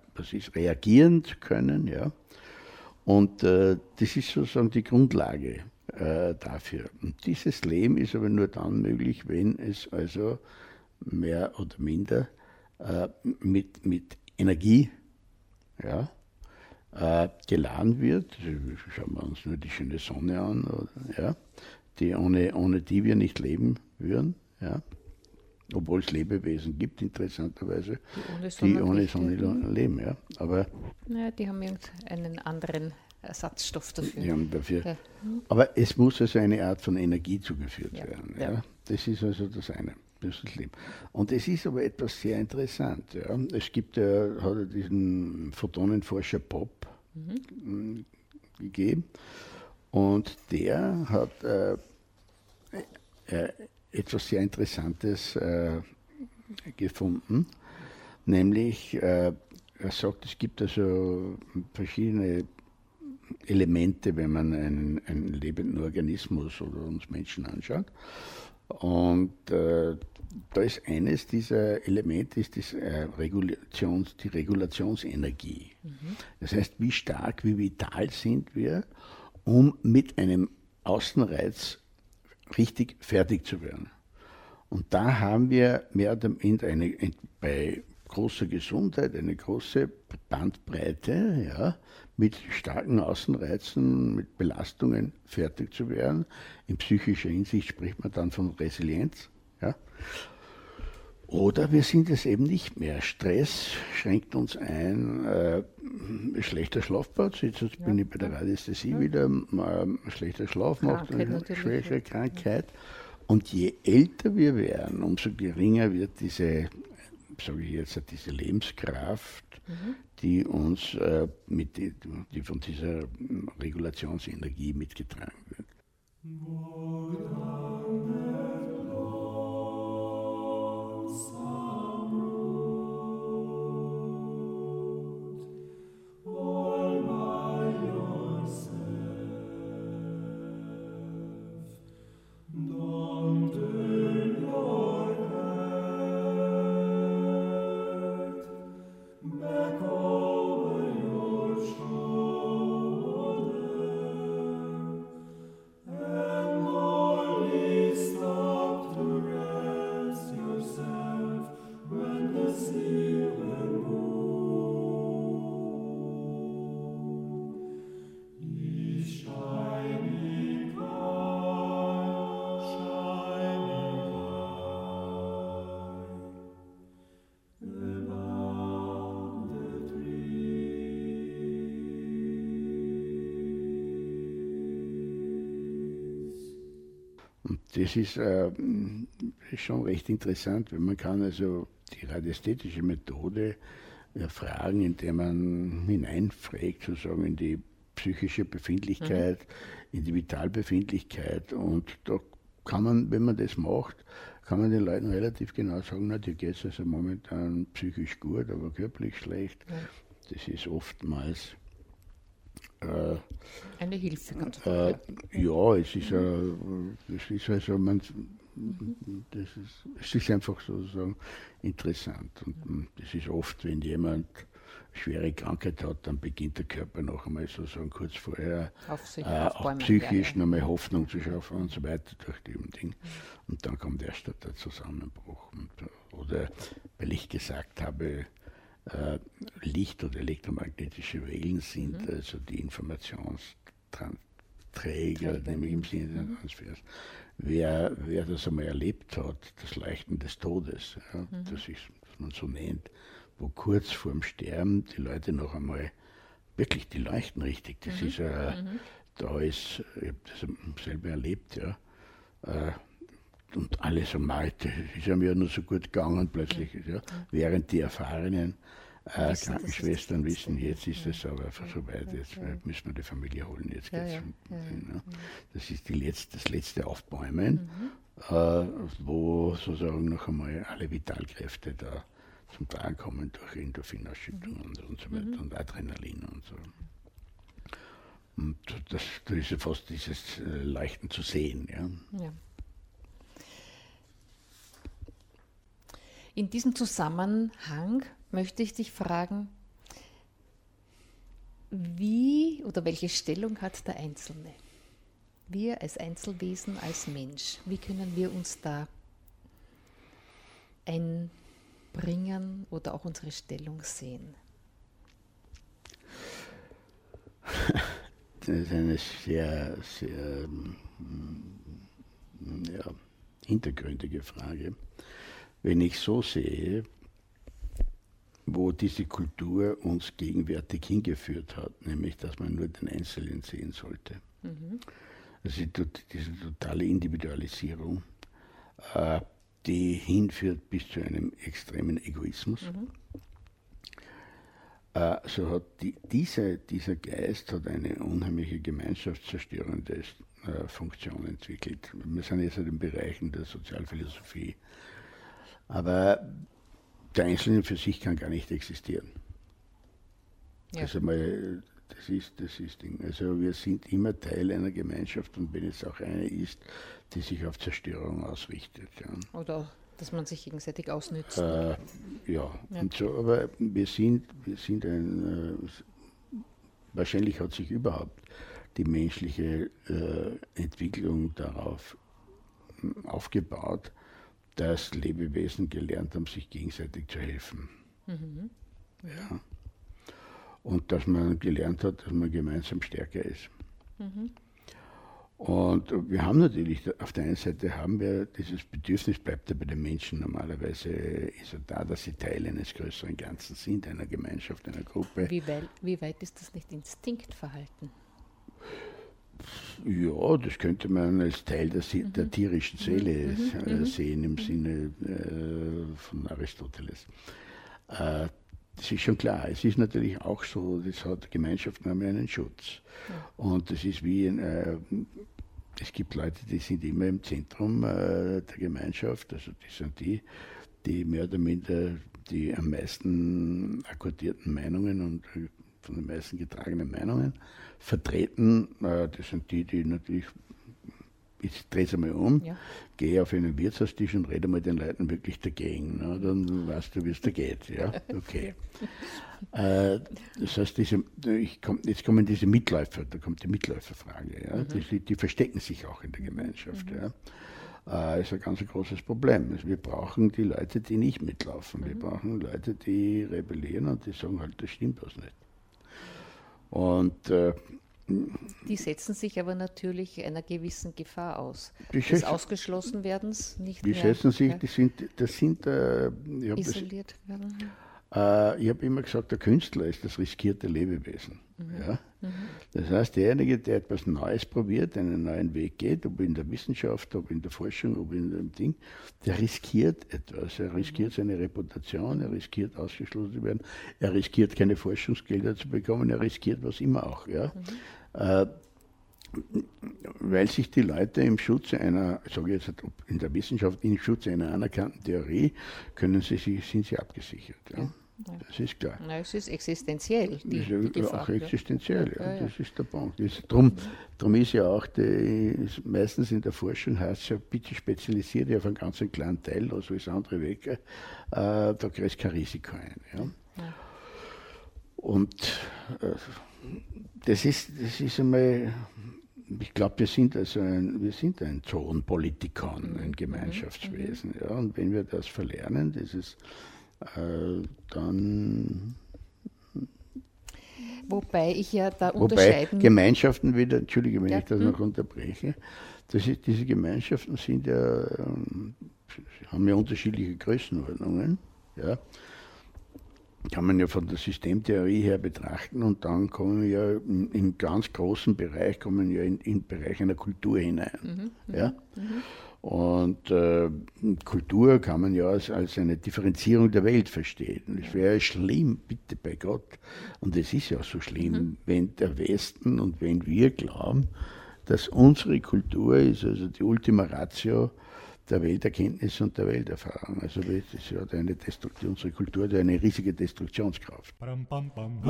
[0.54, 1.88] reagieren zu können.
[1.88, 2.12] Ja?
[3.04, 6.88] Und äh, das ist sozusagen die Grundlage äh, dafür.
[7.02, 10.38] Und dieses Leben ist aber nur dann möglich, wenn es also
[11.00, 12.28] mehr oder minder
[12.78, 13.08] äh,
[13.40, 14.90] mit, mit Energie
[15.82, 16.10] ja,
[16.92, 18.36] äh, geladen wird.
[18.94, 20.88] Schauen wir uns nur die schöne Sonne an, oder,
[21.22, 21.36] ja,
[21.98, 24.34] die ohne, ohne die wir nicht leben würden.
[24.60, 24.82] Ja
[25.72, 27.98] obwohl es Lebewesen gibt, interessanterweise,
[28.60, 30.00] die ohne Sonne, leben.
[30.00, 30.16] Ja.
[30.38, 30.66] Aber,
[31.06, 34.22] naja, die haben irgendeinen anderen Ersatzstoff dafür.
[34.22, 34.84] Die haben dafür.
[34.84, 34.96] Ja.
[35.48, 38.06] Aber es muss also eine Art von Energie zugeführt ja.
[38.06, 38.34] werden.
[38.38, 38.62] Ja.
[38.86, 39.94] Das ist also das eine.
[40.20, 40.72] Das ist Leben.
[41.12, 43.14] Und es ist aber etwas sehr interessant.
[43.14, 43.38] Ja.
[43.52, 48.04] Es gibt ja, hat ja diesen Photonenforscher Pop mhm.
[48.58, 49.04] gegeben
[49.90, 51.76] und der hat äh,
[53.26, 53.52] äh,
[53.94, 55.80] etwas sehr Interessantes äh,
[56.76, 57.46] gefunden,
[58.26, 59.32] nämlich äh,
[59.78, 61.36] er sagt, es gibt also
[61.74, 62.44] verschiedene
[63.46, 67.86] Elemente, wenn man einen, einen lebenden Organismus oder uns Menschen anschaut.
[68.68, 69.96] Und äh,
[70.52, 75.72] da ist eines dieser Elemente ist das, äh, Regulations, die Regulationsenergie.
[75.82, 76.16] Mhm.
[76.40, 78.84] Das heißt, wie stark, wie vital sind wir,
[79.44, 80.48] um mit einem
[80.84, 81.78] Außenreiz
[82.56, 83.90] richtig fertig zu werden.
[84.68, 86.96] Und da haben wir mehr oder minder eine,
[87.40, 89.90] bei großer Gesundheit eine große
[90.28, 91.76] Bandbreite, ja,
[92.16, 96.26] mit starken Außenreizen, mit Belastungen fertig zu werden.
[96.66, 99.30] In psychischer Hinsicht spricht man dann von Resilienz.
[99.60, 99.74] Ja.
[101.34, 103.02] Oder wir sind es eben nicht mehr.
[103.02, 105.64] Stress schränkt uns ein, äh,
[106.40, 107.68] schlechter Schlafplatz, jetzt ja.
[107.84, 109.00] bin ich bei der Radiästhesie ja.
[109.00, 112.66] wieder, äh, schlechter Schlaf macht eine schwere Krankheit.
[113.26, 116.68] Und je älter wir werden, umso geringer wird diese,
[117.44, 119.96] sage ich jetzt, diese Lebenskraft, mhm.
[120.20, 121.94] die uns äh, mit, die,
[122.32, 123.08] die von dieser
[123.60, 125.66] Regulationsenergie mitgetragen wird.
[187.74, 188.50] Das ist, äh,
[189.50, 193.56] ist schon recht interessant, wenn man kann also die radiästhetische Methode
[194.14, 197.58] erfragen, indem man hineinfragt, sozusagen in die
[197.96, 199.98] psychische Befindlichkeit, mhm.
[199.98, 201.52] in die Vitalbefindlichkeit.
[201.52, 202.18] Und da
[202.64, 204.04] kann man, wenn man das macht,
[204.44, 208.50] kann man den Leuten relativ genau sagen, na, dir geht es also momentan psychisch gut,
[208.50, 209.64] aber körperlich schlecht.
[209.68, 209.76] Ja.
[210.32, 211.63] Das ist oftmals äh,
[213.78, 214.94] Eine Hilfe, ganz äh,
[215.32, 218.00] Ja, es ist, äh, es ist also, man,
[219.30, 221.16] das ist, es ist einfach sozusagen
[221.62, 222.30] interessant.
[222.46, 224.26] Und das ist oft, wenn jemand
[224.94, 229.48] schwere Krankheit hat, dann beginnt der Körper noch einmal sozusagen kurz vorher auf sich, äh,
[229.48, 230.38] auch psychisch ja, ja.
[230.38, 232.90] nochmal Hoffnung zu schaffen und so weiter durch die Ding.
[232.90, 232.94] Mhm.
[233.48, 235.52] Und dann kommt erst der Zusammenbruch.
[235.52, 235.70] Und,
[236.12, 236.48] oder
[236.98, 238.24] weil ich gesagt habe, äh,
[239.62, 242.14] Licht- oder elektromagnetische Wellen sind, mhm.
[242.14, 246.38] also die Informationsträger, nämlich im Sinne des mhm.
[246.38, 246.78] Transfers.
[247.38, 251.44] Wer, wer das einmal erlebt hat, das Leuchten des Todes, ja, mhm.
[251.50, 252.90] das ist, was man so nennt,
[253.38, 255.90] wo kurz vorm Sterben die Leute noch einmal
[256.56, 257.80] wirklich, die leuchten richtig.
[257.80, 258.08] Das mhm.
[258.08, 258.80] ist äh, mhm.
[259.16, 261.78] da ist, ich habe das selber erlebt, ja.
[262.42, 262.72] Äh,
[263.56, 267.70] und alle so malte, es ist mir ja nur so gut gegangen plötzlich, ja, während
[267.72, 268.56] die erfahrenen
[269.04, 273.02] äh, wissen, Krankenschwestern wissen, jetzt ist es aber einfach so weit, jetzt müssen wir die
[273.02, 274.12] Familie holen, jetzt geht's.
[274.12, 275.02] Ja, ja,
[275.52, 278.34] Das ist die letzte, das letzte Aufbäumen, mhm.
[278.34, 278.66] äh,
[278.98, 282.04] wo sozusagen noch einmal alle Vitalkräfte da
[282.56, 284.62] zum Tragen kommen durch Endorphinausschüttung mhm.
[284.62, 285.40] und, und so weiter mhm.
[285.40, 286.56] und Adrenalin und so.
[288.36, 288.56] Und
[288.90, 291.68] das, da ist ja fast dieses äh, Leichten zu sehen.
[291.70, 292.24] Ja.
[292.24, 292.32] ja.
[296.36, 299.48] In diesem Zusammenhang möchte ich dich fragen,
[301.70, 304.52] wie oder welche Stellung hat der Einzelne?
[305.46, 308.88] Wir als Einzelwesen, als Mensch, wie können wir uns da
[310.86, 314.34] einbringen oder auch unsere Stellung sehen?
[318.46, 320.46] Das ist eine sehr, sehr
[322.76, 322.94] ja,
[323.46, 324.74] hintergründige Frage.
[325.64, 326.84] Wenn ich so sehe,
[328.44, 334.20] wo diese Kultur uns gegenwärtig hingeführt hat, nämlich dass man nur den Einzelnen sehen sollte.
[334.42, 334.78] Mhm.
[335.42, 335.62] Also
[336.12, 338.02] diese totale Individualisierung,
[338.92, 339.22] äh,
[339.64, 342.60] die hinführt bis zu einem extremen Egoismus.
[342.60, 342.88] Mhm.
[344.92, 350.02] Äh, so hat die, diese, dieser Geist hat eine unheimliche gemeinschaftszerstörende
[350.46, 351.90] äh, Funktion entwickelt.
[352.04, 354.56] Wir sind jetzt in den Bereichen der Sozialphilosophie.
[355.68, 356.26] Aber
[357.16, 359.10] der Einzelne für sich kann gar nicht existieren.
[360.74, 360.82] Ja.
[360.82, 362.98] Also mal, das ist das ist Ding.
[363.04, 366.58] Also wir sind immer Teil einer Gemeinschaft und wenn es auch eine ist,
[367.14, 368.88] die sich auf Zerstörung ausrichtet.
[369.00, 369.38] Ja.
[369.38, 371.38] Oder dass man sich gegenseitig ausnützt.
[371.38, 371.78] Äh, ja,
[372.26, 375.68] ja, und so, aber wir sind, wir sind ein,
[376.32, 376.36] äh,
[376.94, 378.20] wahrscheinlich hat sich überhaupt
[378.76, 381.96] die menschliche äh, Entwicklung darauf
[382.80, 383.92] hm, aufgebaut,
[384.56, 387.68] dass Lebewesen gelernt haben, sich gegenseitig zu helfen.
[388.06, 388.50] Mhm.
[389.02, 389.40] Ja.
[390.62, 393.50] Und dass man gelernt hat, dass man gemeinsam stärker ist.
[393.98, 394.30] Mhm.
[395.36, 399.64] Und wir haben natürlich, auf der einen Seite haben wir dieses Bedürfnis, bleibt ja bei
[399.64, 404.66] den Menschen normalerweise, ist er da, dass sie Teil eines größeren Ganzen sind, einer Gemeinschaft,
[404.68, 405.28] einer Gruppe.
[405.28, 407.90] Wie weit, wie weit ist das nicht Instinktverhalten?
[409.84, 412.12] Ja, das könnte man als Teil der, mhm.
[412.12, 413.66] der tierischen Seele mhm.
[413.66, 413.86] äh, mhm.
[413.86, 414.38] sehen im mhm.
[414.38, 417.06] Sinne äh, von Aristoteles.
[417.88, 418.28] Äh,
[418.76, 419.48] das ist schon klar.
[419.48, 422.80] Es ist natürlich auch so, das hat Gemeinschaften haben einen Schutz.
[423.08, 423.44] Ja.
[423.44, 424.76] Und das ist wie ein, äh,
[425.80, 430.22] es gibt Leute, die sind immer im Zentrum der Gemeinschaft, also die sind die,
[430.86, 431.96] die mehr oder minder
[432.30, 435.24] die am meisten akkordierten Meinungen und
[435.82, 437.34] von den meisten getragenen Meinungen
[437.84, 438.68] vertreten.
[438.82, 440.24] Äh, das sind die, die natürlich,
[441.42, 442.56] ich drehe es einmal um, ja.
[442.96, 445.98] gehe auf einen Wirtshaustisch und rede mal den Leuten wirklich dagegen.
[445.98, 446.18] Ne?
[446.18, 447.68] Dann weißt du, wie es da geht.
[447.68, 447.92] Ja?
[448.14, 448.54] Okay.
[449.52, 450.00] äh,
[450.40, 451.04] das heißt, diese,
[451.60, 454.48] komm, jetzt kommen diese Mitläufer, da kommt die Mitläuferfrage.
[454.48, 454.56] Ja?
[454.56, 454.68] Mhm.
[454.90, 456.90] Die, die, verstecken sich auch in der Gemeinschaft.
[456.90, 456.96] Mhm.
[456.96, 458.14] Ja?
[458.16, 459.52] Äh, ist ein ganz großes Problem.
[459.52, 461.82] Also wir brauchen die Leute, die nicht mitlaufen.
[461.82, 461.86] Mhm.
[461.86, 465.34] Wir brauchen Leute, die rebellieren und die sagen halt, das stimmt was nicht.
[466.74, 467.52] Und äh,
[468.68, 471.72] die setzen sich aber natürlich einer gewissen Gefahr aus.
[471.92, 474.02] Des Ausgeschlossenwerdens nicht die mehr.
[474.02, 474.58] Die setzen sich, ja.
[474.58, 476.10] die sind, das sind äh,
[476.56, 477.70] isoliert das, werden.
[478.12, 481.38] Äh, ich habe immer gesagt, der Künstler ist das riskierte Lebewesen.
[481.58, 481.74] Mhm.
[481.78, 481.98] Ja?
[482.24, 482.80] Mhm.
[482.80, 487.14] Das heißt, derjenige, der etwas Neues probiert, einen neuen Weg geht, ob in der Wissenschaft,
[487.14, 488.74] ob in der Forschung, ob in dem Ding,
[489.24, 490.58] der riskiert etwas.
[490.58, 491.14] Er riskiert mhm.
[491.14, 493.60] seine Reputation, er riskiert ausgeschlossen zu werden,
[494.00, 497.28] er riskiert keine Forschungsgelder zu bekommen, er riskiert was immer auch.
[497.28, 497.52] Ja?
[497.54, 498.20] Mhm.
[498.20, 498.46] Äh,
[500.20, 502.72] weil sich die Leute im Schutze einer, ich sage jetzt
[503.06, 505.52] in der Wissenschaft, im Schutze einer anerkannten Theorie,
[505.94, 507.56] können sie, sind sie abgesichert.
[507.76, 507.90] Ja?
[508.26, 508.34] Ja.
[508.46, 508.98] Das ist klar.
[509.06, 510.38] Nein, es ist existenziell.
[510.44, 512.34] Die, ist ja die Gefahr, auch existenziell, ja.
[512.34, 512.40] ja.
[512.40, 513.20] Das ist der Punkt.
[513.48, 513.72] Darum,
[514.18, 518.58] darum ist ja auch, die, meistens in der Forschung heißt es ja, bitte spezialisiert ja
[518.58, 520.76] auf einen ganz kleinen Teil, also ist andere Wege, äh,
[521.30, 523.00] da kriegst du kein Risiko ein.
[523.16, 523.74] Ja.
[524.96, 525.34] Und
[526.00, 526.14] äh,
[527.26, 528.72] das, ist, das ist einmal,
[529.60, 533.12] ich glaube, wir sind also ein, wir sind ein Zonenpolitikon, ein mhm.
[533.12, 534.30] Gemeinschaftswesen.
[534.30, 534.40] Mhm.
[534.40, 536.36] Ja, und wenn wir das verlernen, dieses
[537.16, 538.94] äh, dann
[541.08, 544.70] Wobei ich ja da Wobei Gemeinschaften wieder, entschuldige, wenn Ja, ich das hm.
[544.70, 545.54] noch unterbreche,
[546.08, 548.74] das ist, diese Gemeinschaften sind ja, ähm,
[549.48, 551.38] haben ja unterschiedliche Größenordnungen.
[551.76, 551.98] Ja.
[553.52, 557.58] Kann man ja von der Systemtheorie her betrachten und dann kommen wir ja im, im
[557.58, 561.30] ganz großen Bereich, kommen wir ja in, in den Bereich einer Kultur hinein.
[561.52, 561.74] Ja.
[562.64, 563.68] Und äh,
[564.24, 567.62] Kultur kann man ja als, als eine Differenzierung der Welt verstehen.
[567.66, 569.78] Und es wäre schlimm, bitte bei Gott,
[570.20, 574.08] und es ist ja auch so schlimm, wenn der Westen und wenn wir glauben,
[574.64, 577.70] dass unsere Kultur ist, also die Ultima Ratio
[578.30, 580.22] der Welterkenntnis und der Welterfahrung.
[580.22, 584.18] Also das ist ja eine Destruktion, unsere Kultur hat eine riesige Destruktionskraft.
[584.18, 585.02] Pam pam pam.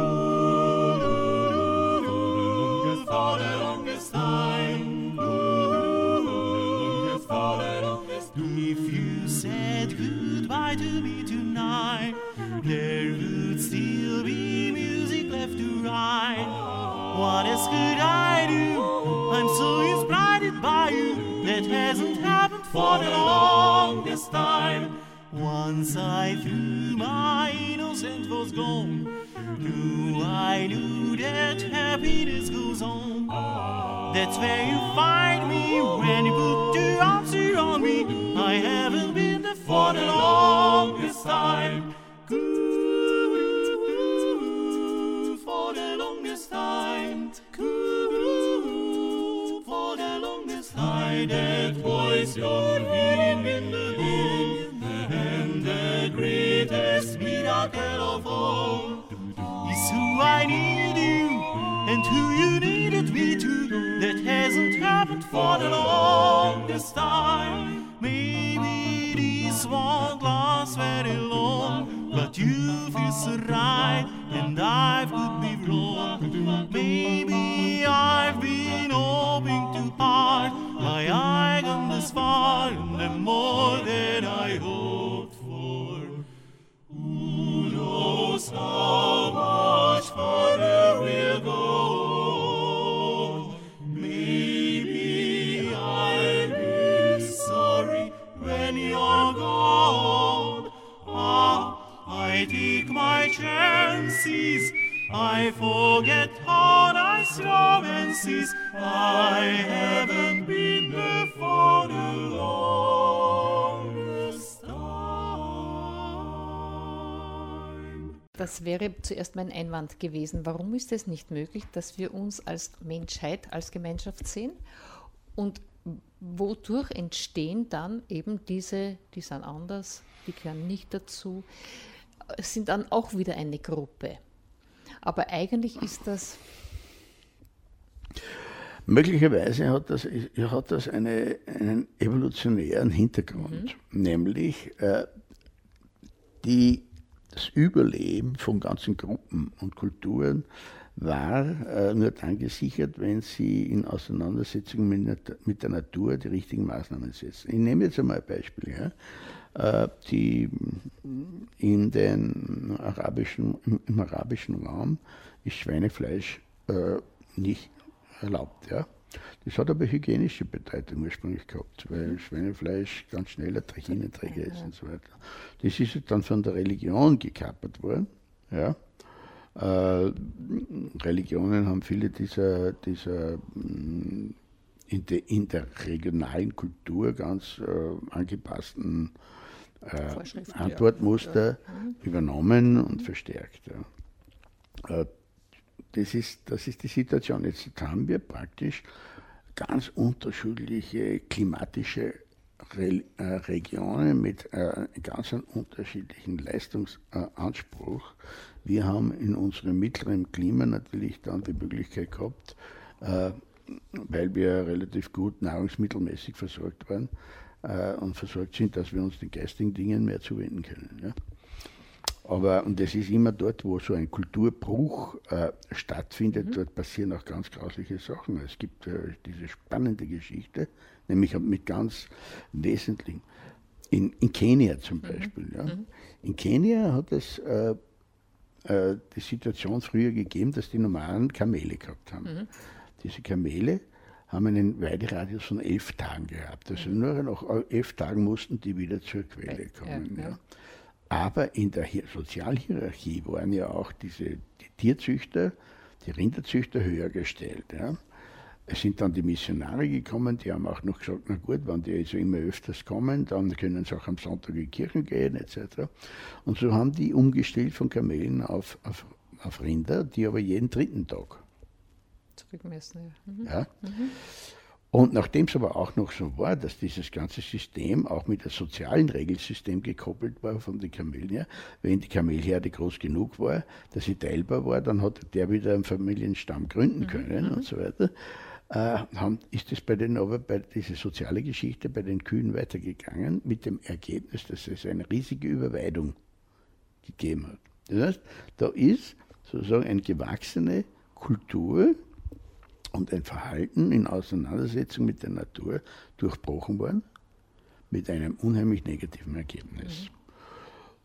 [8.37, 12.17] If you said goodbye to me tonight,
[12.65, 16.45] there would still be music left to write.
[17.17, 18.83] What else could I do?
[19.31, 21.45] I'm so inspired by you.
[21.45, 24.99] That hasn't happened for the longest time.
[25.31, 29.05] Once I threw my innocence was gone.
[29.59, 33.29] Knew I knew that happiness goes on.
[34.13, 38.24] That's where you find me when you put your arms around me.
[38.55, 41.93] I haven't been there for the longest time.
[45.45, 47.33] For the longest time.
[49.67, 51.29] For the longest time.
[51.31, 54.85] That voice you're hearing in the wind.
[54.85, 59.03] And the greatest miracle of all
[59.73, 61.43] is who I need you
[61.91, 63.99] and who you needed me to.
[63.99, 67.84] That hasn't happened for the longest time.
[68.05, 76.69] Maybe this won't last very long, but you feel right and I could be wrong.
[76.71, 80.53] Maybe I've been hoping too hard.
[80.53, 86.03] My eye gone this far and more than I hoped for.
[86.93, 90.84] Who knows how much farther
[103.37, 104.73] chances.
[105.11, 108.55] I forget how nice romance is.
[108.75, 111.95] I haven't been there for the
[114.63, 114.95] time.
[118.37, 120.45] Das wäre zuerst mein Einwand gewesen.
[120.45, 124.53] Warum ist es nicht möglich, dass wir uns als Menschheit, als Gemeinschaft sehen?
[125.37, 125.61] Und
[126.21, 131.45] wodurch entstehen dann eben diese, die sind anders, die gehören nicht dazu,
[132.41, 134.19] sind dann auch wieder eine Gruppe.
[135.01, 136.39] Aber eigentlich ist das,
[138.87, 145.07] Möglicherweise hat das, hat das eine, einen evolutionären Hintergrund, nämlich äh,
[146.45, 146.83] die,
[147.31, 150.45] das Überleben von ganzen Gruppen und Kulturen
[150.97, 156.67] war äh, nur dann gesichert, wenn sie in Auseinandersetzung mit, mit der Natur die richtigen
[156.67, 157.51] Maßnahmen setzen.
[157.53, 158.75] Ich nehme jetzt einmal ein Beispiel.
[158.79, 158.93] Ja?
[159.55, 160.51] Äh, die,
[161.59, 164.99] in den arabischen, im, arabischen Raum
[165.45, 166.97] ist Schweinefleisch äh,
[167.37, 167.71] nicht
[168.21, 168.69] erlaubt.
[168.71, 168.87] Ja?
[169.45, 174.75] Das hat aber hygienische Bedeutung ursprünglich gehabt, weil Schweinefleisch ganz schnell ein Trichinenträger ist und
[174.75, 175.11] so weiter.
[175.63, 178.09] Das ist dann von der Religion gekapert worden.
[178.51, 178.75] Ja?
[179.55, 180.13] Äh,
[181.01, 184.33] Religionen haben viele dieser, dieser mh,
[184.89, 189.13] in, de, in der regionalen Kultur ganz äh, angepassten
[189.91, 191.59] äh, Antwortmuster
[192.03, 193.61] übernommen und verstärkt.
[193.67, 195.01] Ja.
[195.01, 195.07] Äh,
[195.93, 197.45] das ist, das ist die Situation.
[197.45, 198.83] Jetzt haben wir praktisch
[199.55, 202.15] ganz unterschiedliche klimatische
[202.77, 208.15] Re äh, Regionen mit äh, ganz unterschiedlichen Leistungsanspruch.
[208.65, 212.57] Wir haben in unserem mittleren Klima natürlich dann die Möglichkeit gehabt,
[213.01, 213.33] äh,
[213.93, 217.09] weil wir relativ gut nahrungsmittelmäßig versorgt waren
[217.65, 221.01] äh, und versorgt sind, dass wir uns den geistigen Dingen mehr zuwenden können.
[221.03, 221.15] Ja.
[222.27, 227.25] Aber, und das ist immer dort, wo so ein Kulturbruch äh, stattfindet, dort passieren auch
[227.25, 228.41] ganz grausliche Sachen.
[228.41, 230.69] Es gibt äh, diese spannende Geschichte,
[231.07, 232.09] nämlich mit ganz
[232.53, 233.21] wesentlichen.
[233.91, 235.53] In, in Kenia zum Beispiel.
[235.55, 235.67] Ja.
[236.23, 237.75] In Kenia hat es äh,
[238.65, 242.49] äh, die Situation früher gegeben, dass die normalen Kamele gehabt haben.
[243.03, 243.81] Diese Kamele
[244.29, 246.71] haben einen Weideradius von elf Tagen gehabt.
[246.71, 250.19] Also nur nach elf Tagen mussten die wieder zur Quelle Ja, kommen.
[250.21, 250.39] ja.
[251.09, 255.53] Aber in der Sozialhierarchie waren ja auch diese die Tierzüchter,
[256.07, 257.65] die Rinderzüchter höher gestellt.
[257.73, 257.97] Ja.
[258.67, 261.99] Es sind dann die Missionare gekommen, die haben auch noch gesagt, na gut, wenn die
[261.99, 265.83] also immer öfters kommen, dann können sie auch am Sonntag in die Kirchen gehen etc.
[266.47, 269.05] Und so haben die umgestellt von Kamelen auf, auf,
[269.43, 271.44] auf Rinder, die aber jeden dritten Tag.
[272.55, 273.33] Zurückmessen, ja.
[273.33, 273.47] Mhm.
[273.47, 273.67] ja.
[273.83, 274.11] Mhm.
[274.91, 278.53] Und nachdem es aber auch noch so war, dass dieses ganze System auch mit dem
[278.53, 281.49] sozialen Regelsystem gekoppelt war von den Kamelen her,
[281.83, 285.83] wenn die Kamelherde groß genug war, dass sie teilbar war, dann hat der wieder einen
[285.83, 287.55] Familienstamm gründen mhm, können mhm.
[287.55, 288.11] und so weiter.
[288.69, 293.43] Äh, haben, ist es bei den aber bei dieser soziale Geschichte bei den Kühen weitergegangen
[293.45, 296.15] mit dem Ergebnis, dass es eine riesige Überweidung
[297.05, 297.59] gegeben hat.
[297.89, 298.21] Das heißt,
[298.59, 300.85] da ist sozusagen eine gewachsene
[301.17, 301.95] Kultur,
[302.95, 305.81] und ein Verhalten in Auseinandersetzung mit der Natur
[306.17, 307.03] durchbrochen worden
[307.91, 310.09] mit einem unheimlich negativen Ergebnis.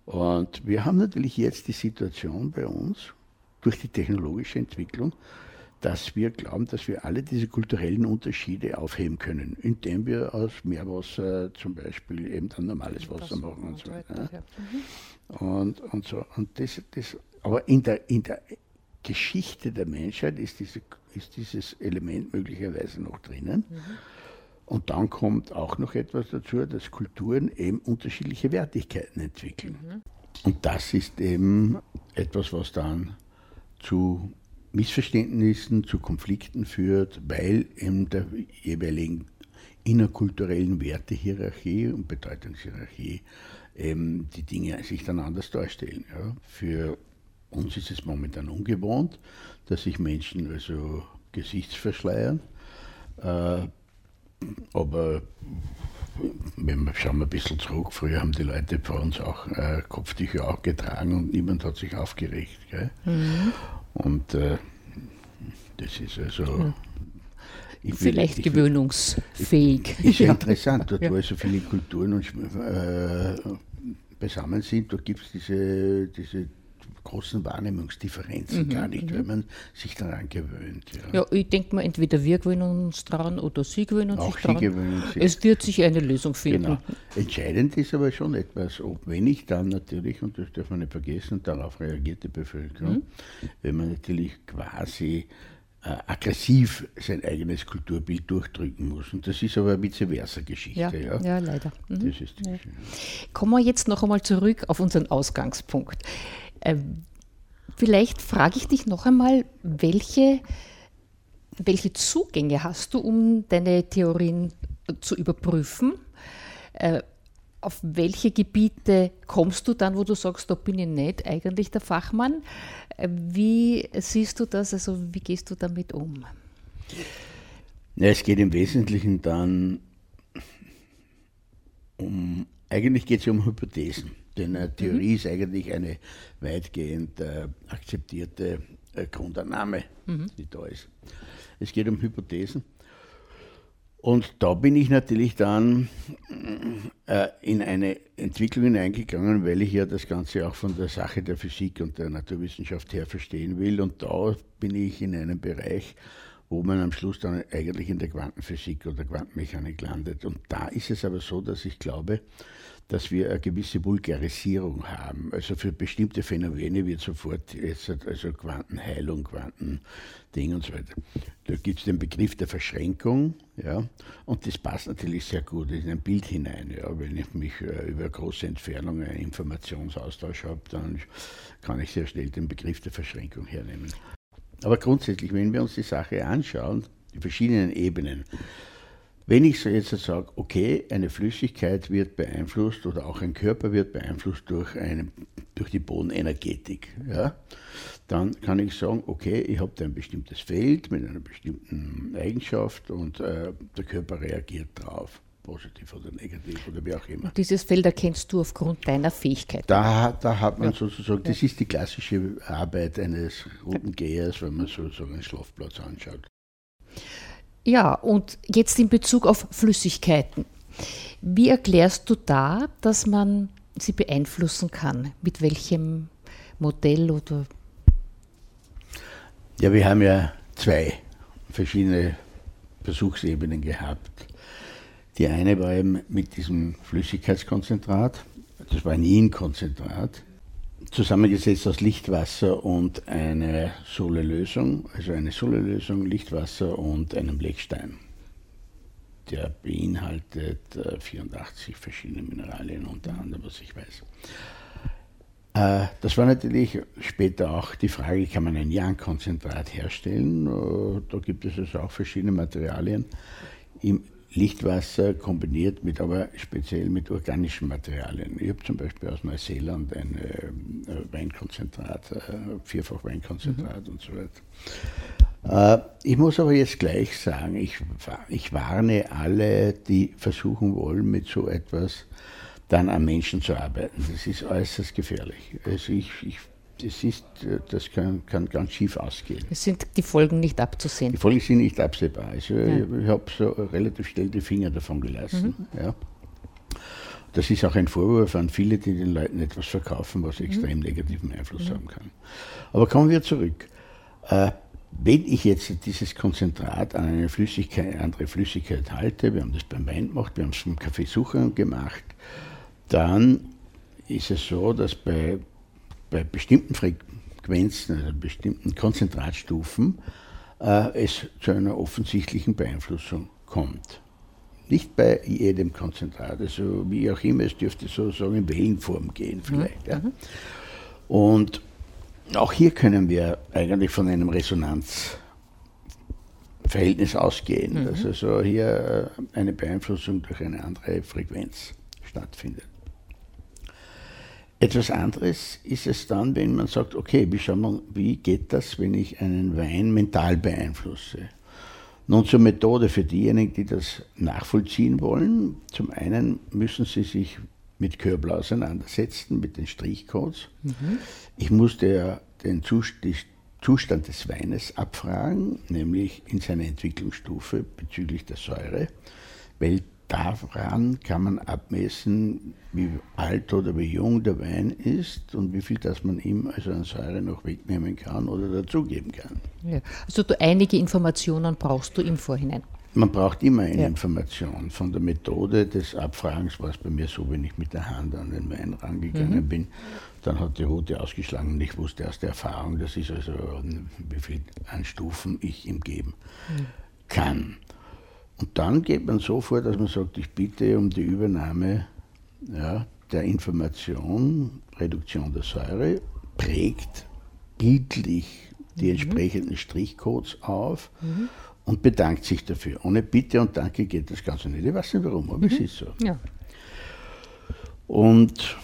[0.06, 0.14] Mhm.
[0.14, 3.14] Und wir haben natürlich jetzt die Situation bei uns
[3.62, 5.14] durch die technologische Entwicklung,
[5.82, 11.54] dass wir glauben, dass wir alle diese kulturellen Unterschiede aufheben können, indem wir aus Meerwasser
[11.54, 14.30] zum Beispiel eben dann normales Wasser machen und so weiter.
[14.32, 14.44] Ja.
[15.40, 15.48] Mhm.
[15.48, 16.26] Und, und so.
[16.36, 18.42] Und das, das, aber in der, in der
[19.04, 20.82] Geschichte der Menschheit ist, diese,
[21.20, 23.66] ist dieses Element möglicherweise noch drinnen.
[23.70, 23.80] Mhm.
[24.66, 29.78] Und dann kommt auch noch etwas dazu, dass Kulturen eben unterschiedliche Wertigkeiten entwickeln.
[29.84, 30.02] Mhm.
[30.44, 31.80] Und das ist eben
[32.16, 33.16] etwas, was dann
[33.80, 34.32] zu
[34.72, 38.26] Missverständnissen, zu Konflikten führt, weil in der
[38.62, 39.26] jeweiligen
[39.84, 43.22] innerkulturellen Wertehierarchie und Bedeutungshierarchie
[43.76, 46.06] eben die Dinge sich dann anders darstellen.
[46.14, 46.36] Ja.
[46.44, 46.98] Für
[47.52, 49.20] uns ist es momentan ungewohnt,
[49.68, 52.40] dass sich Menschen also gesichtsverschleiern.
[53.18, 53.68] Äh,
[54.74, 55.22] aber
[56.58, 59.82] wenn wir schauen wir ein bisschen zurück, früher haben die Leute vor uns auch äh,
[59.88, 62.60] Kopftücher auch getragen und niemand hat sich aufgeregt.
[63.06, 63.54] Mhm.
[63.94, 64.58] Und äh,
[65.78, 66.74] das ist also.
[67.94, 70.00] Vielleicht will, gewöhnungsfähig.
[70.04, 70.32] Ist ja, ja.
[70.34, 71.10] interessant, dort ja.
[71.10, 73.36] wo so viele Kulturen und, äh,
[74.20, 76.50] beisammen sind, da gibt es diese, diese
[77.10, 79.16] großen Wahrnehmungsdifferenzen mhm, gar nicht, mhm.
[79.16, 79.44] wenn man
[79.74, 80.86] sich daran gewöhnt.
[81.12, 84.44] Ja, ja ich denke mal, entweder wir gewöhnen uns daran oder Sie gewöhnen Auch sich
[84.44, 84.62] daran.
[84.62, 85.24] Gewöhnen sich.
[85.24, 86.64] Es wird sich eine Lösung finden.
[86.64, 86.78] Genau.
[87.16, 90.92] Entscheidend ist aber schon etwas, ob wenn ich dann natürlich, und das darf man nicht
[90.92, 93.04] vergessen, darauf reagiert die Bevölkerung, mhm.
[93.64, 95.26] wenn man natürlich quasi
[95.82, 99.14] äh, aggressiv sein eigenes Kulturbild durchdrücken muss.
[99.14, 100.80] Und das ist aber eine vice versa Geschichte.
[100.80, 101.22] Ja, ja.
[101.22, 101.72] ja leider.
[101.88, 102.12] Mhm.
[102.12, 102.54] Das ist ja.
[103.34, 106.04] Kommen wir jetzt noch einmal zurück auf unseren Ausgangspunkt.
[106.62, 107.06] Ähm,
[107.78, 110.42] vielleicht frage ich dich noch einmal, welche,
[111.58, 114.54] welche Zugänge hast du, um deine Theorien
[115.02, 115.94] zu überprüfen?
[116.74, 117.02] Äh,
[117.62, 121.82] auf welche Gebiete kommst du dann, wo du sagst, da bin ich nicht eigentlich der
[121.82, 122.42] Fachmann?
[122.98, 124.74] Äh, wie siehst du das?
[124.74, 126.26] Also wie gehst du damit um?
[127.96, 129.80] Ja, es geht im Wesentlichen dann
[131.98, 134.12] um, eigentlich geht es um Hypothesen.
[134.40, 135.16] Denn eine Theorie mhm.
[135.16, 135.98] ist eigentlich eine
[136.40, 138.60] weitgehend äh, akzeptierte
[138.96, 140.28] äh, Grundannahme, mhm.
[140.38, 140.90] die da ist.
[141.60, 142.64] Es geht um Hypothesen.
[144.02, 145.90] Und da bin ich natürlich dann
[147.06, 151.36] äh, in eine Entwicklung hineingegangen, weil ich ja das Ganze auch von der Sache der
[151.36, 153.82] Physik und der Naturwissenschaft her verstehen will.
[153.82, 155.96] Und da bin ich in einem Bereich,
[156.48, 160.24] wo man am Schluss dann eigentlich in der Quantenphysik oder Quantenmechanik landet.
[160.24, 162.22] Und da ist es aber so, dass ich glaube,
[162.90, 165.30] dass wir eine gewisse Vulgarisierung haben.
[165.32, 170.96] Also für bestimmte Phänomene wird sofort jetzt also Quantenheilung, Quantending und so weiter.
[171.46, 173.88] Da gibt es den Begriff der Verschränkung, ja,
[174.26, 176.76] und das passt natürlich sehr gut in ein Bild hinein.
[176.76, 177.00] Ja.
[177.00, 181.00] Wenn ich mich äh, über große Entfernungen einen Informationsaustausch habe, dann
[181.62, 183.94] kann ich sehr schnell den Begriff der Verschränkung hernehmen.
[184.64, 188.26] Aber grundsätzlich, wenn wir uns die Sache anschauen, die verschiedenen Ebenen,
[189.30, 193.94] wenn ich so jetzt sage, okay, eine Flüssigkeit wird beeinflusst oder auch ein Körper wird
[193.94, 195.10] beeinflusst durch, eine,
[195.54, 197.36] durch die Bodenenergetik, ja,
[198.08, 202.90] dann kann ich sagen, okay, ich habe da ein bestimmtes Feld mit einer bestimmten Eigenschaft
[202.90, 207.26] und äh, der Körper reagiert drauf positiv oder negativ oder wie auch immer.
[207.26, 209.64] Und dieses Feld erkennst du aufgrund deiner Fähigkeit.
[209.68, 210.76] Da, da hat man ja.
[210.76, 216.28] sozusagen, das ist die klassische Arbeit eines Routengehers, wenn man sozusagen einen Schlafplatz anschaut.
[217.70, 220.46] Ja, und jetzt in Bezug auf Flüssigkeiten.
[221.22, 225.12] Wie erklärst du da, dass man sie beeinflussen kann?
[225.22, 226.08] Mit welchem
[226.58, 227.46] Modell oder?
[229.62, 230.94] Ja, wir haben ja zwei
[231.52, 232.18] verschiedene
[232.84, 234.26] Versuchsebenen gehabt.
[235.20, 238.26] Die eine war eben mit diesem Flüssigkeitskonzentrat
[238.70, 240.22] das war ein Konzentrat,
[240.92, 247.98] zusammengesetzt aus Lichtwasser und eine Sohlelösung, also eine Sohlelösung, Lichtwasser und einem Blechstein.
[249.30, 254.04] Der beinhaltet 84 äh, verschiedene Mineralien, unter anderem, was ich weiß.
[255.54, 260.48] Äh, das war natürlich später auch die Frage, kann man ein Jahrenkonzentrat herstellen?
[260.48, 263.06] Äh, da gibt es also auch verschiedene Materialien
[264.34, 268.38] Lichtwasser kombiniert mit, aber speziell mit organischen Materialien.
[268.40, 270.50] Ich habe zum Beispiel aus Neuseeland ein äh,
[271.12, 272.02] Weinkonzentrat,
[272.64, 273.94] vierfach Weinkonzentrat mhm.
[273.94, 274.42] und so weiter.
[276.04, 277.78] Ich muss aber jetzt gleich sagen, ich,
[278.28, 282.06] ich warne alle, die versuchen wollen, mit so etwas
[282.70, 284.06] dann am Menschen zu arbeiten.
[284.12, 285.58] Das ist äußerst gefährlich.
[285.66, 286.40] Also ich, ich,
[286.82, 287.26] das, ist,
[287.70, 289.44] das kann, kann ganz schief ausgehen.
[289.50, 291.12] Es sind die Folgen nicht abzusehen.
[291.12, 292.30] Die Folgen sind nicht absehbar.
[292.30, 292.78] Also ja.
[292.78, 295.56] ich, ich habe so relativ schnell die Finger davon gelassen.
[295.74, 295.80] Mhm.
[295.80, 295.96] Ja.
[297.34, 300.84] Das ist auch ein Vorwurf an viele, die den Leuten etwas verkaufen, was extrem mhm.
[300.84, 301.74] negativen Einfluss mhm.
[301.76, 302.12] haben kann.
[302.74, 303.68] Aber kommen wir zurück.
[304.30, 304.52] Äh,
[304.92, 309.86] wenn ich jetzt dieses Konzentrat an eine Flüssigkeit, andere Flüssigkeit halte, wir haben das beim
[309.86, 312.04] Wein gemacht, wir haben es beim Kaffeesucher gemacht,
[312.88, 313.42] dann
[314.08, 315.38] ist es so, dass bei,
[316.10, 320.00] bei bestimmten Frequenzen, also bestimmten Konzentratstufen,
[320.60, 324.02] äh, es zu einer offensichtlichen Beeinflussung kommt.
[324.68, 329.88] Nicht bei jedem Konzentrat, also wie auch immer, es dürfte sozusagen in Wellenform gehen vielleicht.
[329.88, 329.92] Mhm.
[329.92, 330.02] Ja.
[331.08, 331.62] Und
[332.36, 337.86] auch hier können wir eigentlich von einem Resonanzverhältnis ausgehen, mhm.
[337.86, 342.69] dass also hier eine Beeinflussung durch eine andere Frequenz stattfindet.
[344.62, 348.94] Etwas anderes ist es dann, wenn man sagt, okay, wie, wir, wie geht das, wenn
[348.94, 351.30] ich einen Wein mental beeinflusse?
[352.08, 355.58] Nun zur Methode für diejenigen, die das nachvollziehen wollen.
[355.72, 357.38] Zum einen müssen sie sich
[357.78, 360.50] mit Körbel auseinandersetzen, mit den Strichcodes.
[360.64, 360.98] Mhm.
[361.38, 368.88] Ich musste ja den Zustand des Weines abfragen, nämlich in seiner Entwicklungsstufe bezüglich der Säure,
[369.60, 375.62] weil daran kann man abmessen, wie alt oder wie jung der Wein ist und wie
[375.62, 379.40] viel das man ihm also an Säure noch wegnehmen kann oder dazugeben kann.
[379.64, 379.80] Ja.
[380.06, 382.64] Also du, einige Informationen brauchst du im Vorhinein.
[382.96, 383.88] Man braucht immer eine ja.
[383.88, 384.72] Information.
[384.72, 388.16] Von der Methode des Abfragens war es bei mir so, wenn ich mit der Hand
[388.16, 389.48] an den Wein rangegangen mhm.
[389.48, 389.68] bin,
[390.24, 393.34] dann hat die Route ausgeschlagen und ich wusste aus der Erfahrung, das ist also,
[394.10, 394.42] wie viel
[394.72, 396.16] an Stufen ich ihm geben
[396.50, 396.66] mhm.
[397.08, 397.58] kann.
[398.40, 401.88] Und dann geht man so vor, dass man sagt, ich bitte um die Übernahme
[402.54, 406.02] ja, der Information, Reduktion der Säure,
[406.38, 407.06] prägt
[407.58, 408.92] bildlich die mhm.
[408.92, 411.28] entsprechenden Strichcodes auf mhm.
[411.66, 412.80] und bedankt sich dafür.
[412.84, 414.66] Ohne Bitte und Danke geht das Ganze nicht.
[414.66, 415.46] Ich weiß nicht warum, aber mhm.
[415.46, 415.88] es ist so.
[416.02, 416.18] Ja.
[417.88, 418.56] Und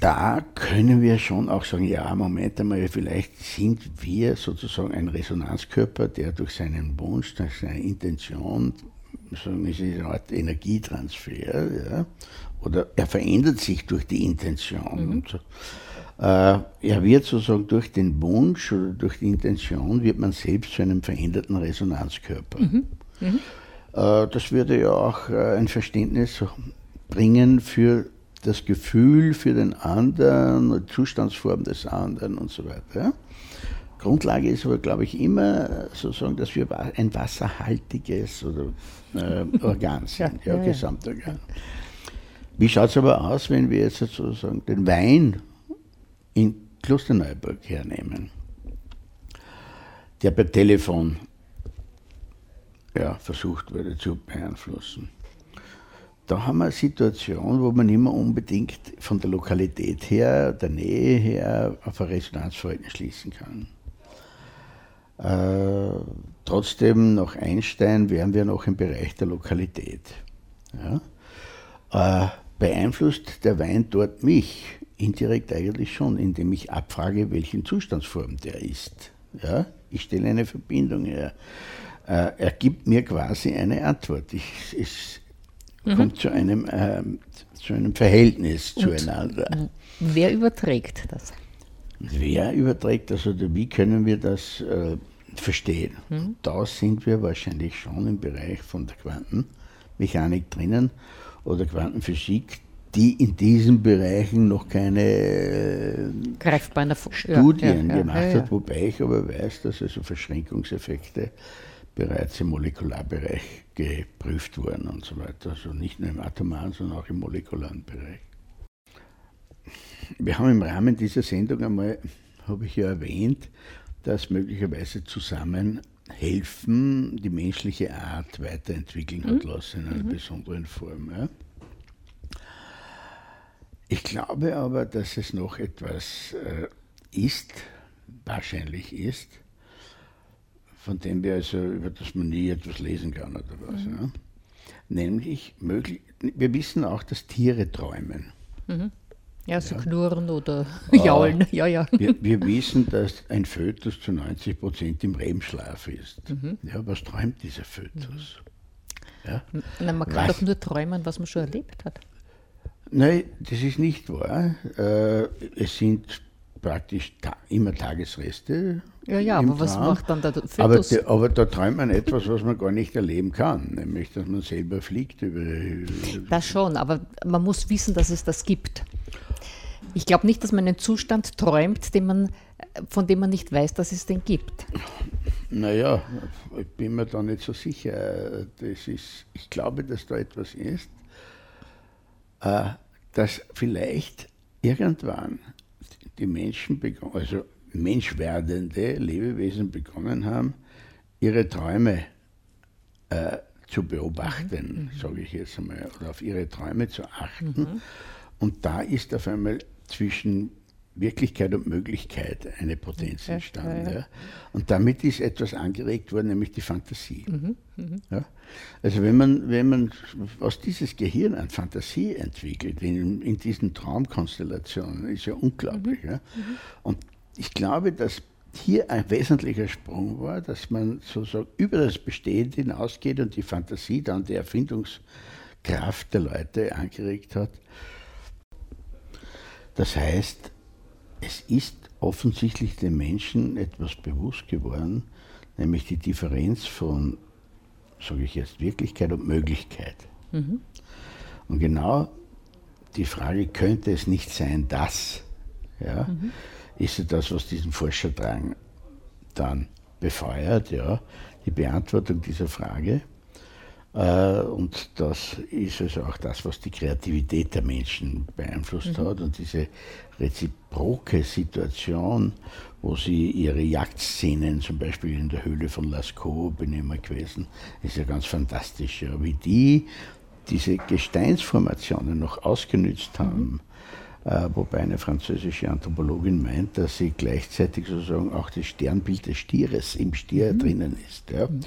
[0.00, 6.08] da können wir schon auch sagen, ja, Moment einmal, vielleicht sind wir sozusagen ein Resonanzkörper,
[6.08, 8.72] der durch seinen Wunsch, durch seine Intention,
[9.32, 12.06] sagen ist eine Art Energietransfer, ja,
[12.62, 15.06] oder er verändert sich durch die Intention.
[15.06, 15.22] Mhm.
[15.30, 15.38] So.
[16.18, 20.82] Äh, er wird sozusagen durch den Wunsch oder durch die Intention, wird man selbst zu
[20.82, 22.58] einem veränderten Resonanzkörper.
[22.58, 22.86] Mhm.
[23.20, 23.38] Mhm.
[23.92, 26.42] Äh, das würde ja auch äh, ein Verständnis
[27.08, 28.06] bringen für
[28.42, 33.12] das Gefühl für den anderen, die Zustandsform des anderen und so weiter.
[33.98, 36.66] Grundlage ist aber, glaube ich, immer sozusagen, dass wir
[36.96, 38.72] ein wasserhaltiges oder,
[39.14, 41.38] äh, Organ sind, ja, ja, ja, Gesamtorgan.
[42.56, 45.42] Wie schaut es aber aus, wenn wir jetzt sozusagen den Wein
[46.32, 48.30] in Klosterneuburg hernehmen,
[50.22, 51.16] der per Telefon
[52.96, 55.10] ja, versucht wurde zu beeinflussen?
[56.30, 61.18] Da haben wir eine Situation, wo man mehr unbedingt von der Lokalität her, der Nähe
[61.18, 63.66] her auf ein Resonanzverhältnis schließen kann.
[65.18, 66.04] Äh,
[66.44, 70.02] trotzdem, nach Einstein wären wir noch im Bereich der Lokalität.
[71.92, 72.26] Ja?
[72.26, 72.28] Äh,
[72.60, 74.78] beeinflusst der Wein dort mich?
[74.98, 79.10] Indirekt eigentlich schon, indem ich abfrage, welchen Zustandsform der ist.
[79.42, 79.66] Ja?
[79.90, 81.32] Ich stelle eine Verbindung her.
[82.06, 84.32] Äh, er gibt mir quasi eine Antwort.
[84.32, 85.19] Ich, es,
[85.84, 85.96] mhm.
[85.96, 87.02] kommt zu einem, äh,
[87.54, 89.68] zu einem Verhältnis Und zueinander.
[90.00, 91.32] Wer überträgt das?
[91.98, 94.96] Wer überträgt das oder wie können wir das äh,
[95.36, 95.96] verstehen?
[96.08, 96.36] Mhm.
[96.42, 100.90] Da sind wir wahrscheinlich schon im Bereich von der Quantenmechanik drinnen
[101.44, 102.60] oder Quantenphysik,
[102.94, 106.10] die in diesen Bereichen noch keine äh,
[107.12, 111.30] Studien ja, ja, ja, gemacht hat, wobei ich aber weiß, dass also Verschränkungseffekte
[111.94, 113.42] bereits im Molekularbereich
[113.88, 115.50] geprüft worden und so weiter.
[115.50, 118.20] Also nicht nur im atomaren, sondern auch im molekularen Bereich.
[120.18, 121.98] Wir haben im Rahmen dieser Sendung einmal,
[122.46, 123.48] habe ich ja erwähnt,
[124.02, 129.50] dass möglicherweise zusammen helfen, die menschliche Art weiterentwickeln hat mhm.
[129.50, 130.08] lassen in einer mhm.
[130.08, 131.10] besonderen Form.
[131.10, 131.28] Ja.
[133.88, 136.68] Ich glaube aber, dass es noch etwas äh,
[137.12, 137.52] ist,
[138.24, 139.28] wahrscheinlich ist,
[140.80, 143.84] von dem wir also, über das man nie etwas lesen kann oder was.
[143.84, 143.98] Mhm.
[144.00, 144.10] Ja.
[144.88, 148.32] Nämlich, möglich, wir wissen auch, dass Tiere träumen.
[148.66, 148.90] Mhm.
[149.46, 149.80] Ja, sie ja.
[149.80, 151.46] knurren oder jaulen.
[151.52, 151.86] Ja, ja.
[151.92, 156.28] Wir, wir, wissen, dass ein Fötus zu 90 Prozent im REM-Schlaf ist.
[156.28, 156.58] Mhm.
[156.62, 158.38] Ja, was träumt dieser Fötus?
[159.24, 159.30] Mhm.
[159.30, 159.42] Ja?
[159.80, 160.38] Na, man kann was?
[160.38, 162.00] doch nur träumen, was man schon erlebt hat.
[162.90, 164.54] Nein, das ist nicht wahr.
[164.76, 166.22] Äh, es sind
[166.60, 168.82] praktisch ta immer Tagesreste.
[169.10, 169.60] Ja, ja, aber Traum.
[169.60, 170.98] was macht dann der Fötus?
[170.98, 174.40] Aber, aber, da träumt man etwas, was man gar nicht erleben kann, nämlich dass man
[174.40, 175.22] selber fliegt.
[175.22, 175.90] Über,
[176.28, 178.84] das schon, aber man muss wissen, dass es das gibt.
[179.94, 182.30] Ich glaube nicht, dass man einen Zustand träumt, den man,
[182.88, 184.66] von dem man nicht weiß, dass es den gibt.
[185.50, 186.02] Naja,
[186.56, 188.46] ich bin mir da nicht so sicher.
[188.60, 190.88] Das ist, ich glaube, dass da etwas ist,
[192.42, 192.66] äh,
[193.14, 194.28] dass vielleicht
[194.62, 195.40] irgendwann
[196.18, 200.54] die Menschen begonnen, also menschwerdende Lebewesen begonnen haben,
[201.20, 202.04] ihre Träume
[203.10, 204.98] äh, zu beobachten, mhm.
[204.98, 207.54] sage ich jetzt einmal, oder auf ihre Träume zu achten.
[207.56, 207.80] Mhm.
[208.38, 210.50] Und da ist auf einmal zwischen
[210.96, 213.86] Wirklichkeit und Möglichkeit eine Potenz entstanden.
[213.86, 214.06] Ja, ja.
[214.52, 217.24] Und damit ist etwas angeregt worden, nämlich die Fantasie.
[217.28, 218.24] Mhm, mh.
[218.82, 219.92] Also wenn man, wenn man
[220.40, 226.02] aus dieses Gehirn an Fantasie entwickelt, in, in diesen Traumkonstellationen, ist ja unglaublich.
[226.02, 226.18] Mhm, mhm.
[226.82, 226.98] Und
[227.40, 228.22] ich glaube, dass
[228.52, 234.02] hier ein wesentlicher Sprung war, dass man sozusagen über das Bestehende hinausgeht und die Fantasie
[234.02, 237.50] dann die Erfindungskraft der Leute angeregt hat
[239.80, 240.52] das heißt,
[241.22, 245.04] es ist offensichtlich den Menschen etwas bewusst geworden,
[245.56, 247.16] nämlich die Differenz von,
[247.98, 249.96] sage ich jetzt, Wirklichkeit und Möglichkeit.
[250.32, 250.60] Mhm.
[251.48, 252.10] Und genau
[252.96, 255.22] die Frage, könnte es nicht sein, dass,
[255.78, 256.32] ja, mhm.
[256.80, 258.56] Ist ja das, was diesen Forscherdrang
[259.34, 259.68] dann
[260.00, 261.00] befeuert, ja,
[261.44, 263.02] die Beantwortung dieser Frage.
[263.92, 269.06] Äh, und das ist also auch das, was die Kreativität der Menschen beeinflusst mhm.
[269.06, 269.20] hat.
[269.20, 269.68] Und diese
[270.18, 272.32] reziproke Situation,
[272.80, 277.46] wo sie ihre Jagdszenen, zum Beispiel in der Höhle von Lascaux, bin ich immer gewesen,
[277.82, 279.86] ist ja ganz fantastisch, ja, wie die
[280.48, 283.24] diese Gesteinsformationen noch ausgenützt mhm.
[283.24, 283.60] haben.
[284.24, 289.96] Äh, wobei eine französische Anthropologin meint, dass sie gleichzeitig sozusagen auch das Sternbild des Stieres
[289.96, 290.58] im Stier mhm.
[290.58, 291.30] drinnen ist.
[291.30, 291.48] Ja.
[291.48, 291.60] Mhm.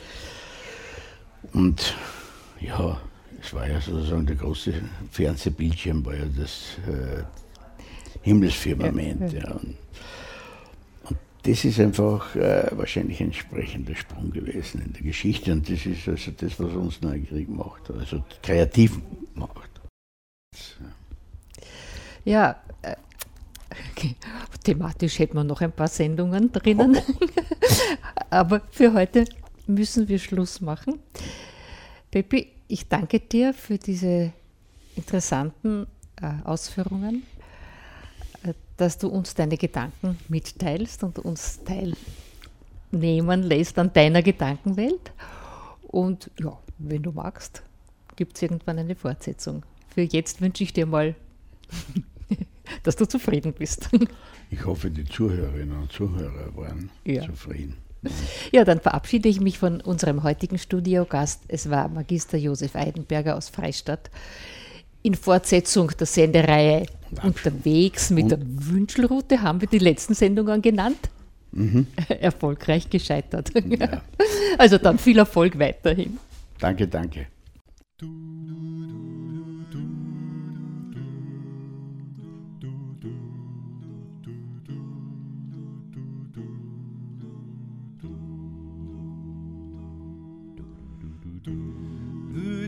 [1.53, 1.95] Und
[2.59, 3.01] ja,
[3.41, 4.73] es war ja sozusagen der große
[5.11, 7.23] Fernsehbildschirm, war ja das äh,
[8.21, 9.33] Himmelsfirmament.
[9.33, 9.51] Ja, ja.
[9.51, 9.77] Und,
[11.05, 15.51] und, das ist einfach äh, wahrscheinlich ein entsprechender Sprung gewesen in der Geschichte.
[15.51, 18.99] Und das ist also das, was uns neugierig macht, also kreativ
[19.33, 19.71] macht.
[20.79, 20.85] Ja,
[22.83, 22.95] äh,
[23.91, 24.15] okay.
[24.63, 26.97] thematisch hätten wir noch ein paar Sendungen drinnen.
[28.29, 29.25] Aber für heute
[29.67, 30.99] müssen wir Schluss machen.
[32.11, 34.33] Peppi, ich danke dir für diese
[34.95, 35.87] interessanten
[36.21, 37.23] äh, Ausführungen,
[38.43, 45.11] äh, dass du uns deine Gedanken mitteilst und uns teilnehmen lässt an deiner Gedankenwelt.
[45.87, 47.63] Und ja, wenn du magst,
[48.15, 49.63] gibt es irgendwann eine Fortsetzung.
[49.93, 51.15] Für jetzt wünsche ich dir mal,
[52.83, 53.89] dass du zufrieden bist.
[54.49, 57.23] Ich hoffe, die Zuhörerinnen und Zuhörer waren ja.
[57.23, 57.75] zufrieden.
[58.51, 61.43] Ja, dann verabschiede ich mich von unserem heutigen Studiogast.
[61.47, 64.11] Es war Magister Josef Eidenberger aus Freistadt.
[65.01, 66.85] In Fortsetzung der Sendereihe
[67.21, 71.09] Unterwegs mit der Wünschelroute haben wir die letzten Sendungen genannt.
[71.51, 71.87] Mhm.
[72.07, 73.51] Erfolgreich gescheitert.
[73.53, 74.01] Ja.
[74.57, 76.17] Also dann viel Erfolg weiterhin.
[76.59, 77.27] Danke, danke.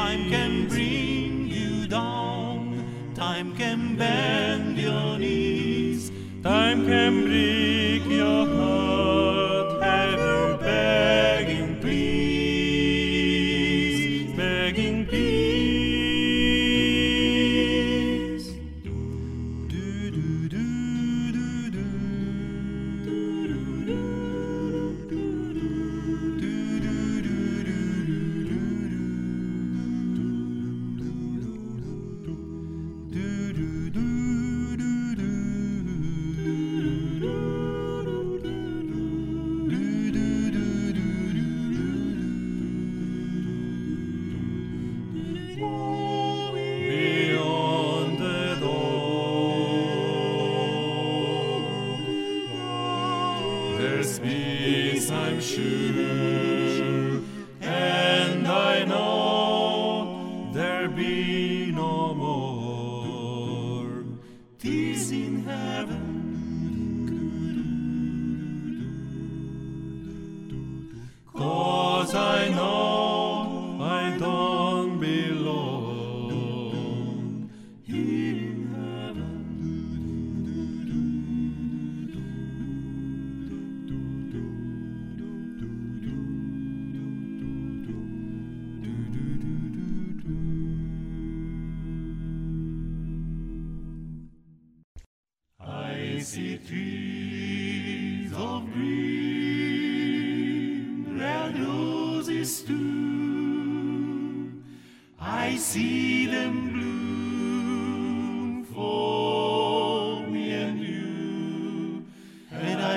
[0.00, 2.82] time can bring you down,
[3.14, 6.10] time can bend your knees,
[6.42, 7.59] time can break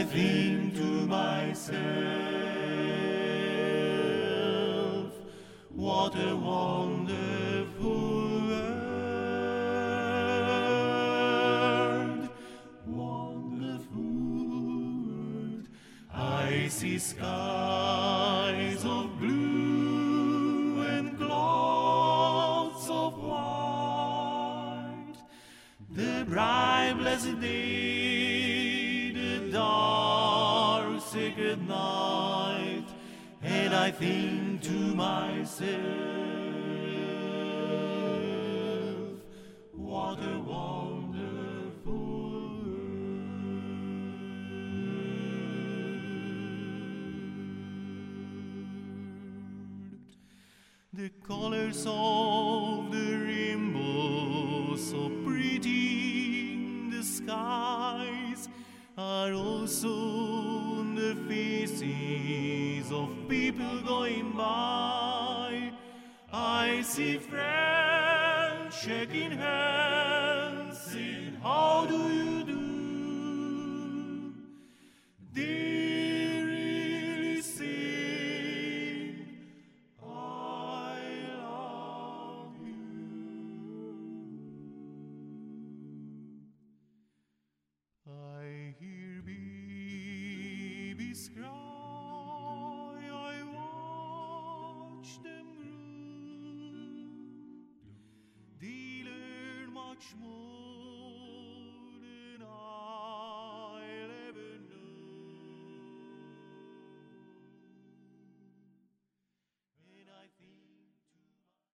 [0.03, 1.71] I think to myself,
[5.69, 7.87] what a wonderful
[8.49, 8.99] world,
[12.85, 14.01] wonderful
[14.43, 15.69] world.
[16.13, 25.15] I see skies of blue and clouds of white.
[25.91, 28.02] The bright blessed day,
[33.41, 35.79] and I think to myself,
[39.71, 43.19] what a wonderful world.
[50.93, 58.47] The colors of the rainbow, so pretty in the skies,
[58.97, 60.12] are also
[62.91, 65.71] of people going by.
[66.31, 69.72] I see friends shaking hands,